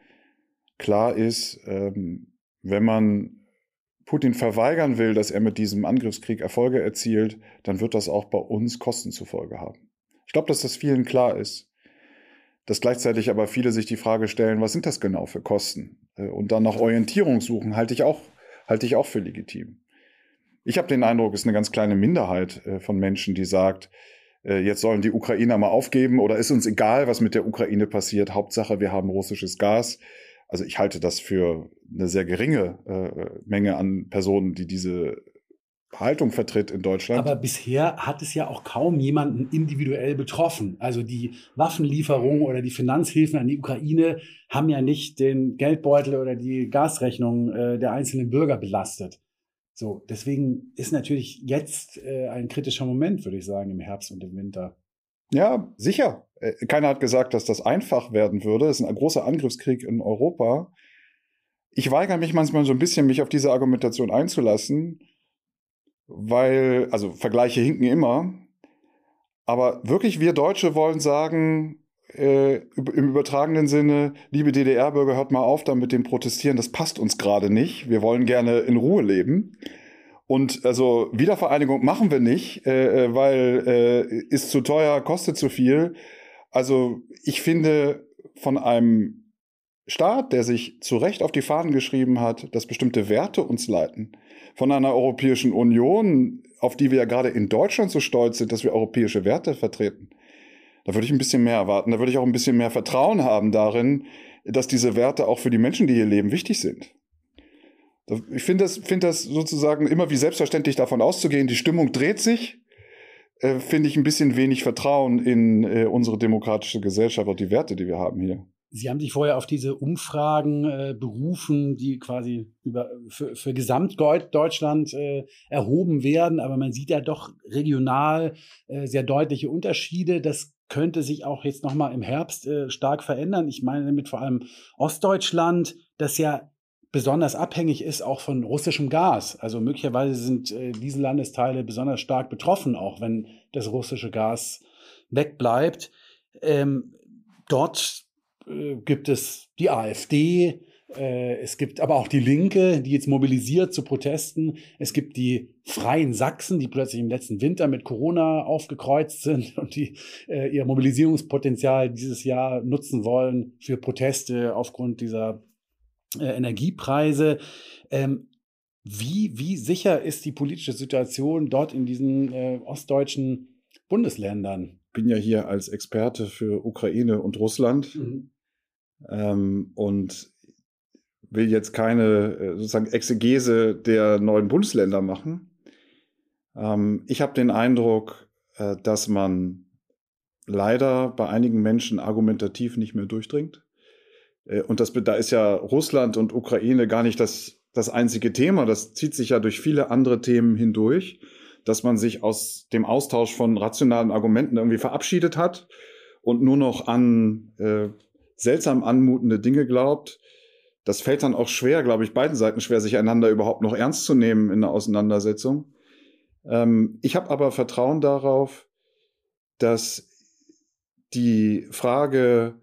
klar 0.78 1.16
ist, 1.16 1.60
ähm, 1.66 2.34
wenn 2.62 2.84
man 2.84 3.40
Putin 4.06 4.34
verweigern 4.34 4.98
will, 4.98 5.14
dass 5.14 5.30
er 5.30 5.40
mit 5.40 5.60
diesem 5.60 5.86
Angriffskrieg 5.86 6.42
Erfolge 6.42 6.82
erzielt, 6.82 7.38
dann 7.64 7.80
wird 7.80 7.94
das 7.94 8.10
auch 8.10 8.26
bei 8.26 8.40
uns 8.40 8.80
Kosten 8.80 9.12
zur 9.12 9.28
Folge 9.28 9.60
haben. 9.60 9.90
Ich 10.26 10.34
glaube, 10.34 10.48
dass 10.48 10.62
das 10.62 10.76
vielen 10.76 11.06
klar 11.06 11.38
ist. 11.38 11.68
Dass 12.66 12.82
gleichzeitig 12.82 13.30
aber 13.30 13.48
viele 13.48 13.72
sich 13.72 13.88
die 13.88 13.98
Frage 13.98 14.28
stellen, 14.28 14.62
was 14.62 14.74
sind 14.74 14.86
das 14.86 15.00
genau 15.00 15.26
für 15.26 15.42
Kosten? 15.42 16.08
Äh, 16.16 16.28
und 16.28 16.52
dann 16.52 16.64
nach 16.64 16.78
Orientierung 16.78 17.42
suchen, 17.42 17.76
halte 17.76 17.94
ich 17.94 18.04
auch, 18.04 18.22
halte 18.70 18.86
ich 18.86 18.96
auch 18.96 19.08
für 19.08 19.20
legitim. 19.20 19.80
Ich 20.64 20.78
habe 20.78 20.88
den 20.88 21.04
Eindruck, 21.04 21.34
es 21.34 21.42
ist 21.42 21.48
eine 21.48 21.54
ganz 21.54 21.72
kleine 21.72 21.96
Minderheit 21.96 22.66
äh, 22.66 22.80
von 22.80 22.98
Menschen, 22.98 23.34
die 23.34 23.46
sagt, 23.46 23.90
äh, 24.46 24.60
jetzt 24.60 24.82
sollen 24.82 25.02
die 25.02 25.12
Ukrainer 25.12 25.58
mal 25.58 25.70
aufgeben 25.70 26.20
oder 26.20 26.38
ist 26.38 26.52
uns 26.52 26.68
egal, 26.68 27.08
was 27.08 27.22
mit 27.22 27.34
der 27.34 27.48
Ukraine 27.48 27.88
passiert. 27.88 28.34
Hauptsache, 28.34 28.80
wir 28.80 28.92
haben 28.92 29.10
russisches 29.10 29.58
Gas. 29.58 30.00
Also 30.48 30.64
ich 30.64 30.78
halte 30.80 31.00
das 31.00 31.20
für 31.20 31.70
eine 31.94 32.08
sehr 32.08 32.26
geringe 32.26 32.78
äh, 32.86 33.40
Menge 33.46 33.78
an 33.78 34.10
Personen, 34.10 34.54
die 34.54 34.68
diese 34.68 35.18
Haltung 35.96 36.32
vertritt 36.32 36.72
in 36.72 36.82
Deutschland. 36.82 37.20
Aber 37.20 37.36
bisher 37.36 37.98
hat 37.98 38.22
es 38.22 38.34
ja 38.34 38.48
auch 38.48 38.64
kaum 38.64 39.00
jemanden 39.00 39.50
individuell 39.52 40.16
betroffen. 40.16 40.78
Also 40.80 41.02
die 41.02 41.36
Waffenlieferungen 41.56 42.44
oder 42.44 42.62
die 42.62 42.70
Finanzhilfen 42.70 43.40
an 43.40 43.48
die 43.48 43.58
Ukraine 43.58 44.20
haben 44.50 44.70
ja 44.70 44.82
nicht 44.82 45.20
den 45.20 45.58
Geldbeutel 45.58 46.16
oder 46.16 46.36
die 46.36 46.70
Gasrechnung 46.70 47.52
äh, 47.52 47.80
der 47.80 47.92
einzelnen 47.92 48.30
Bürger 48.30 48.58
belastet. 48.58 49.20
So, 49.74 50.06
deswegen 50.10 50.74
ist 50.76 50.92
natürlich 50.92 51.42
jetzt 51.46 51.98
äh, 52.04 52.28
ein 52.28 52.50
kritischer 52.50 52.86
Moment, 52.86 53.26
würde 53.26 53.38
ich 53.38 53.46
sagen, 53.46 53.72
im 53.72 53.80
Herbst 53.80 54.12
und 54.12 54.24
im 54.24 54.36
Winter. 54.36 54.76
Ja, 55.32 55.74
sicher. 55.78 56.28
Äh, 56.42 56.66
keiner 56.66 56.90
hat 56.90 57.00
gesagt, 57.00 57.34
dass 57.34 57.46
das 57.46 57.62
einfach 57.62 58.12
werden 58.12 58.44
würde. 58.44 58.68
Es 58.68 58.80
ist 58.80 58.86
ein 58.86 58.96
großer 58.96 59.26
Angriffskrieg 59.26 59.84
in 59.84 60.02
Europa. 60.02 60.72
Ich 61.72 61.92
weigere 61.92 62.18
mich 62.18 62.34
manchmal 62.34 62.66
so 62.66 62.74
ein 62.74 62.80
bisschen, 62.80 63.06
mich 63.06 63.22
auf 63.22 63.30
diese 63.30 63.52
Argumentation 63.52 64.12
einzulassen, 64.12 65.00
weil, 66.10 66.88
also 66.92 67.12
Vergleiche 67.12 67.62
hinken 67.62 67.84
immer. 67.84 68.34
Aber 69.46 69.82
wirklich, 69.84 70.20
wir 70.20 70.34
Deutsche 70.34 70.76
wollen 70.76 71.00
sagen, 71.00 71.80
äh, 72.14 72.58
im 72.76 73.10
übertragenen 73.10 73.68
Sinne, 73.68 74.14
liebe 74.32 74.52
DDR-Bürger, 74.52 75.16
hört 75.16 75.32
mal 75.32 75.42
auf 75.42 75.64
damit 75.64 75.92
dem 75.92 76.04
Protestieren, 76.04 76.58
das 76.58 76.72
passt 76.72 77.00
uns 77.00 77.18
gerade 77.18 77.52
nicht. 77.52 77.90
Wir 77.90 78.02
wollen 78.02 78.26
gerne 78.26 78.60
in 78.60 78.78
Ruhe 78.78 79.04
leben. 79.04 79.58
Und 80.28 80.66
also 80.66 81.10
Wiedervereinigung 81.12 81.84
machen 81.84 82.12
wir 82.12 82.20
nicht, 82.20 82.66
äh, 82.66 83.06
äh, 83.06 83.16
weil 83.16 83.64
äh, 83.66 84.16
ist 84.30 84.52
zu 84.52 84.62
teuer, 84.62 85.02
kostet 85.02 85.38
zu 85.38 85.50
viel. 85.50 85.96
Also 86.52 87.02
ich 87.24 87.42
finde 87.42 88.08
von 88.36 88.58
einem 88.58 89.19
Staat, 89.90 90.34
der 90.34 90.44
sich 90.44 90.82
zu 90.82 90.98
Recht 90.98 91.24
auf 91.24 91.32
die 91.32 91.42
Fahnen 91.42 91.72
geschrieben 91.72 92.20
hat, 92.20 92.54
dass 92.54 92.68
bestimmte 92.68 93.10
Werte 93.10 93.44
uns 93.44 93.68
leiten, 93.68 94.12
von 94.56 94.72
einer 94.72 94.94
Europäischen 94.94 95.52
Union, 95.52 96.44
auf 96.60 96.78
die 96.78 96.92
wir 96.92 97.00
ja 97.00 97.06
gerade 97.06 97.30
in 97.30 97.50
Deutschland 97.50 97.92
so 97.92 98.00
stolz 98.00 98.38
sind, 98.38 98.52
dass 98.52 98.64
wir 98.64 98.74
europäische 98.74 99.26
Werte 99.26 99.56
vertreten, 99.56 100.10
da 100.86 100.94
würde 100.94 101.06
ich 101.06 101.12
ein 101.12 101.18
bisschen 101.18 101.44
mehr 101.44 101.56
erwarten. 101.56 101.92
Da 101.92 102.00
würde 102.00 102.12
ich 102.12 102.18
auch 102.18 102.26
ein 102.26 102.32
bisschen 102.32 102.58
mehr 102.58 102.72
Vertrauen 102.72 103.24
haben 103.24 103.52
darin, 103.52 104.06
dass 104.44 104.68
diese 104.68 104.96
Werte 104.96 105.28
auch 105.28 105.40
für 105.40 105.50
die 105.50 105.58
Menschen, 105.58 105.88
die 105.88 105.94
hier 105.94 106.06
leben, 106.06 106.32
wichtig 106.32 106.60
sind. 106.60 106.96
Ich 108.34 108.44
finde 108.44 108.64
das, 108.64 108.78
find 108.78 109.04
das 109.04 109.24
sozusagen 109.24 109.86
immer 109.86 110.10
wie 110.10 110.16
selbstverständlich 110.16 110.76
davon 110.76 111.02
auszugehen, 111.02 111.46
die 111.46 111.56
Stimmung 111.56 111.92
dreht 111.92 112.20
sich, 112.20 112.58
äh, 113.42 113.60
finde 113.60 113.88
ich 113.88 113.98
ein 113.98 114.04
bisschen 114.04 114.36
wenig 114.36 114.64
Vertrauen 114.64 115.20
in 115.20 115.64
äh, 115.64 115.86
unsere 115.86 116.18
demokratische 116.18 116.82
Gesellschaft 116.82 117.28
und 117.28 117.40
die 117.40 117.52
Werte, 117.52 117.76
die 117.76 117.86
wir 117.86 118.00
haben 118.00 118.20
hier. 118.20 118.48
Sie 118.72 118.90
haben 118.90 119.00
sich 119.00 119.12
vorher 119.12 119.38
auf 119.38 119.48
diese 119.48 119.76
Umfragen 119.76 120.66
äh, 120.66 120.96
berufen, 120.98 121.76
die 121.76 121.98
quasi 121.98 122.52
über, 122.64 122.90
für, 123.08 123.36
für 123.36 123.54
Gesamtdeutschland 123.54 124.94
äh, 124.94 125.26
erhoben 125.50 126.04
werden, 126.04 126.40
aber 126.40 126.58
man 126.58 126.72
sieht 126.72 126.90
ja 126.90 127.02
doch 127.02 127.32
regional 127.50 128.34
äh, 128.68 128.86
sehr 128.86 129.04
deutliche 129.04 129.50
Unterschiede. 129.50 130.22
Das 130.22 130.54
könnte 130.70 131.02
sich 131.02 131.26
auch 131.26 131.44
jetzt 131.44 131.64
nochmal 131.64 131.94
im 131.94 132.04
Herbst 132.04 132.46
äh, 132.46 132.70
stark 132.70 133.04
verändern. 133.04 133.48
Ich 133.48 133.64
meine 133.64 133.86
damit 133.86 134.08
vor 134.08 134.22
allem 134.22 134.44
Ostdeutschland, 134.78 135.76
das 135.98 136.18
ja 136.18 136.52
besonders 136.92 137.36
abhängig 137.36 137.84
ist 137.84 138.02
auch 138.02 138.20
von 138.20 138.44
russischem 138.44 138.90
Gas. 138.90 139.36
Also 139.40 139.60
möglicherweise 139.60 140.16
sind 140.16 140.52
äh, 140.52 140.72
diese 140.72 141.02
Landesteile 141.02 141.64
besonders 141.64 142.00
stark 142.00 142.30
betroffen, 142.30 142.76
auch 142.76 143.02
wenn 143.02 143.28
das 143.52 143.72
russische 143.72 144.12
Gas 144.12 144.62
wegbleibt. 145.10 145.92
Ähm, 146.42 146.96
dort 147.48 148.06
äh, 148.50 148.76
gibt 148.84 149.10
es 149.10 149.50
die 149.60 149.70
AfD, 149.70 150.62
äh, 150.96 151.38
es 151.40 151.58
gibt 151.58 151.80
aber 151.80 151.96
auch 151.96 152.08
die 152.08 152.20
Linke, 152.20 152.82
die 152.82 152.92
jetzt 152.92 153.08
mobilisiert 153.08 153.74
zu 153.74 153.84
Protesten. 153.84 154.58
Es 154.80 154.94
gibt 154.94 155.18
die 155.18 155.54
Freien 155.66 156.14
Sachsen, 156.14 156.60
die 156.60 156.68
plötzlich 156.68 157.02
im 157.02 157.10
letzten 157.10 157.42
Winter 157.42 157.68
mit 157.68 157.84
Corona 157.84 158.44
aufgekreuzt 158.44 159.22
sind 159.22 159.58
und 159.58 159.76
die 159.76 159.98
äh, 160.28 160.50
ihr 160.50 160.66
Mobilisierungspotenzial 160.66 161.92
dieses 161.92 162.24
Jahr 162.24 162.62
nutzen 162.64 163.04
wollen 163.06 163.54
für 163.60 163.78
Proteste 163.78 164.56
aufgrund 164.56 165.02
dieser 165.02 165.44
äh, 166.20 166.36
Energiepreise. 166.36 167.38
Ähm, 167.92 168.30
wie, 168.84 169.38
wie 169.38 169.58
sicher 169.58 170.02
ist 170.02 170.26
die 170.26 170.32
politische 170.32 170.74
Situation 170.74 171.50
dort 171.50 171.74
in 171.74 171.86
diesen 171.86 172.34
äh, 172.34 172.60
ostdeutschen 172.66 173.62
Bundesländern? 173.90 174.80
Ich 174.88 174.94
bin 174.94 175.08
ja 175.08 175.18
hier 175.18 175.48
als 175.48 175.68
Experte 175.68 176.26
für 176.26 176.66
Ukraine 176.66 177.22
und 177.22 177.38
Russland. 177.38 177.94
Mhm. 177.94 178.32
Ähm, 179.08 179.72
und 179.76 180.32
will 181.30 181.50
jetzt 181.50 181.74
keine 181.74 182.36
äh, 182.36 182.56
sozusagen 182.56 182.88
Exegese 182.88 183.76
der 183.76 184.20
neuen 184.20 184.48
Bundesländer 184.48 185.02
machen. 185.02 185.52
Ähm, 186.56 187.04
ich 187.08 187.22
habe 187.22 187.34
den 187.34 187.52
Eindruck, 187.52 188.28
äh, 188.58 188.76
dass 188.84 189.08
man 189.08 189.66
leider 190.48 191.10
bei 191.10 191.30
einigen 191.30 191.62
Menschen 191.62 192.00
argumentativ 192.00 192.78
nicht 192.78 192.96
mehr 192.96 193.06
durchdringt. 193.06 193.64
Äh, 194.46 194.62
und 194.62 194.80
das, 194.80 194.92
da 194.94 195.14
ist 195.14 195.32
ja 195.32 195.56
Russland 195.56 196.18
und 196.18 196.34
Ukraine 196.34 196.88
gar 196.88 197.04
nicht 197.04 197.20
das, 197.20 197.60
das 197.74 197.90
einzige 197.90 198.34
Thema. 198.34 198.66
Das 198.66 198.94
zieht 198.94 199.14
sich 199.14 199.30
ja 199.30 199.40
durch 199.40 199.60
viele 199.60 199.92
andere 199.92 200.22
Themen 200.22 200.56
hindurch, 200.56 201.20
dass 201.66 201.84
man 201.84 201.98
sich 201.98 202.24
aus 202.24 202.68
dem 202.74 202.86
Austausch 202.86 203.36
von 203.36 203.58
rationalen 203.58 204.12
Argumenten 204.12 204.58
irgendwie 204.58 204.78
verabschiedet 204.78 205.38
hat 205.38 205.68
und 206.22 206.42
nur 206.42 206.58
noch 206.58 206.88
an 206.88 207.54
äh, 207.58 207.90
seltsam 208.42 208.84
anmutende 208.84 209.40
Dinge 209.40 209.66
glaubt 209.66 210.20
das 210.90 211.02
fällt 211.02 211.22
dann 211.22 211.36
auch 211.36 211.48
schwer, 211.48 211.84
glaube 211.84 212.04
ich, 212.04 212.16
beiden 212.16 212.36
Seiten 212.36 212.62
schwer, 212.62 212.82
sich 212.82 212.98
einander 212.98 213.30
überhaupt 213.30 213.62
noch 213.62 213.76
ernst 213.76 214.06
zu 214.06 214.16
nehmen 214.16 214.50
in 214.50 214.62
der 214.62 214.72
Auseinandersetzung. 214.72 215.72
Ähm, 216.46 216.98
ich 217.04 217.16
habe 217.16 217.30
aber 217.30 217.52
Vertrauen 217.52 218.02
darauf, 218.02 218.68
dass 219.60 220.10
die 221.14 221.68
Frage, 221.70 222.56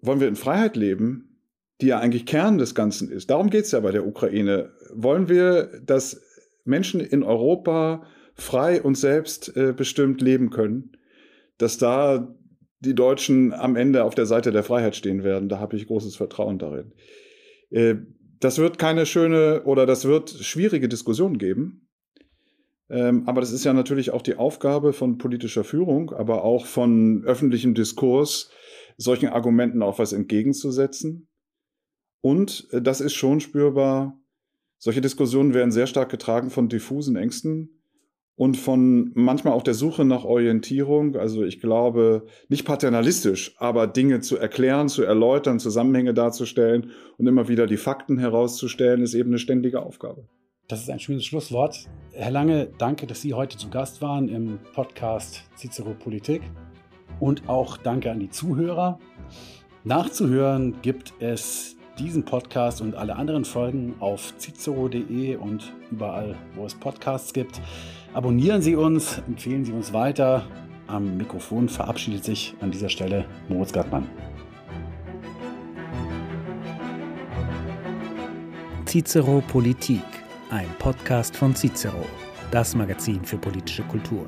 wollen 0.00 0.20
wir 0.20 0.28
in 0.28 0.36
Freiheit 0.36 0.76
leben, 0.76 1.40
die 1.80 1.86
ja 1.86 1.98
eigentlich 1.98 2.24
Kern 2.24 2.58
des 2.58 2.76
Ganzen 2.76 3.10
ist. 3.10 3.30
Darum 3.30 3.50
geht 3.50 3.64
es 3.64 3.72
ja 3.72 3.80
bei 3.80 3.90
der 3.90 4.06
Ukraine. 4.06 4.72
Wollen 4.92 5.28
wir, 5.28 5.80
dass 5.84 6.20
Menschen 6.64 7.00
in 7.00 7.24
Europa 7.24 8.06
frei 8.34 8.80
und 8.80 8.96
selbstbestimmt 8.96 10.22
äh, 10.22 10.24
leben 10.24 10.50
können, 10.50 10.92
dass 11.58 11.78
da 11.78 12.32
die 12.84 12.94
Deutschen 12.94 13.52
am 13.52 13.76
Ende 13.76 14.04
auf 14.04 14.14
der 14.14 14.26
Seite 14.26 14.52
der 14.52 14.62
Freiheit 14.62 14.96
stehen 14.96 15.24
werden. 15.24 15.48
Da 15.48 15.58
habe 15.58 15.76
ich 15.76 15.86
großes 15.86 16.16
Vertrauen 16.16 16.58
darin. 16.58 16.92
Äh, 17.70 17.96
das 18.40 18.58
wird 18.58 18.78
keine 18.78 19.06
schöne 19.06 19.62
oder 19.64 19.86
das 19.86 20.04
wird 20.04 20.30
schwierige 20.30 20.88
Diskussion 20.88 21.38
geben. 21.38 21.88
Ähm, 22.90 23.26
aber 23.26 23.40
das 23.40 23.52
ist 23.52 23.64
ja 23.64 23.72
natürlich 23.72 24.10
auch 24.10 24.22
die 24.22 24.36
Aufgabe 24.36 24.92
von 24.92 25.18
politischer 25.18 25.64
Führung, 25.64 26.12
aber 26.12 26.44
auch 26.44 26.66
von 26.66 27.24
öffentlichem 27.24 27.74
Diskurs, 27.74 28.50
solchen 28.98 29.28
Argumenten 29.28 29.82
auch 29.82 29.98
was 29.98 30.12
entgegenzusetzen. 30.12 31.28
Und 32.20 32.68
äh, 32.72 32.82
das 32.82 33.00
ist 33.00 33.14
schon 33.14 33.40
spürbar. 33.40 34.20
Solche 34.78 35.00
Diskussionen 35.00 35.54
werden 35.54 35.72
sehr 35.72 35.86
stark 35.86 36.10
getragen 36.10 36.50
von 36.50 36.68
diffusen 36.68 37.16
Ängsten 37.16 37.73
und 38.36 38.56
von 38.56 39.12
manchmal 39.14 39.52
auch 39.52 39.62
der 39.62 39.74
Suche 39.74 40.04
nach 40.04 40.24
Orientierung. 40.24 41.16
Also 41.16 41.44
ich 41.44 41.60
glaube, 41.60 42.26
nicht 42.48 42.64
paternalistisch, 42.64 43.54
aber 43.58 43.86
Dinge 43.86 44.20
zu 44.20 44.36
erklären, 44.36 44.88
zu 44.88 45.02
erläutern, 45.02 45.60
Zusammenhänge 45.60 46.14
darzustellen 46.14 46.90
und 47.16 47.26
immer 47.26 47.48
wieder 47.48 47.66
die 47.66 47.76
Fakten 47.76 48.18
herauszustellen, 48.18 49.02
ist 49.02 49.14
eben 49.14 49.30
eine 49.30 49.38
ständige 49.38 49.82
Aufgabe. 49.82 50.28
Das 50.66 50.80
ist 50.80 50.90
ein 50.90 50.98
schönes 50.98 51.26
Schlusswort. 51.26 51.88
Herr 52.12 52.30
Lange, 52.30 52.70
danke, 52.78 53.06
dass 53.06 53.20
Sie 53.20 53.34
heute 53.34 53.58
zu 53.58 53.68
Gast 53.68 54.00
waren 54.00 54.28
im 54.28 54.58
Podcast 54.72 55.44
Cicero 55.56 55.94
Politik. 55.94 56.42
Und 57.20 57.48
auch 57.48 57.76
danke 57.76 58.10
an 58.10 58.18
die 58.18 58.30
Zuhörer. 58.30 58.98
Nachzuhören 59.84 60.80
gibt 60.82 61.12
es 61.20 61.76
diesen 61.98 62.24
Podcast 62.24 62.80
und 62.80 62.96
alle 62.96 63.14
anderen 63.14 63.44
Folgen 63.44 63.94
auf 64.00 64.34
cicero.de 64.38 65.36
und 65.36 65.72
überall, 65.90 66.34
wo 66.56 66.64
es 66.64 66.74
Podcasts 66.74 67.32
gibt. 67.32 67.60
Abonnieren 68.14 68.62
Sie 68.62 68.76
uns, 68.76 69.18
empfehlen 69.26 69.64
Sie 69.64 69.72
uns 69.72 69.92
weiter. 69.92 70.46
Am 70.86 71.16
Mikrofon 71.16 71.68
verabschiedet 71.68 72.22
sich 72.22 72.54
an 72.60 72.70
dieser 72.70 72.88
Stelle 72.88 73.24
Moritz 73.48 73.72
Gartmann. 73.72 74.08
Cicero 78.86 79.42
Politik, 79.48 80.04
ein 80.50 80.68
Podcast 80.78 81.36
von 81.36 81.56
Cicero, 81.56 82.06
das 82.52 82.76
Magazin 82.76 83.24
für 83.24 83.36
politische 83.36 83.82
Kultur. 83.82 84.26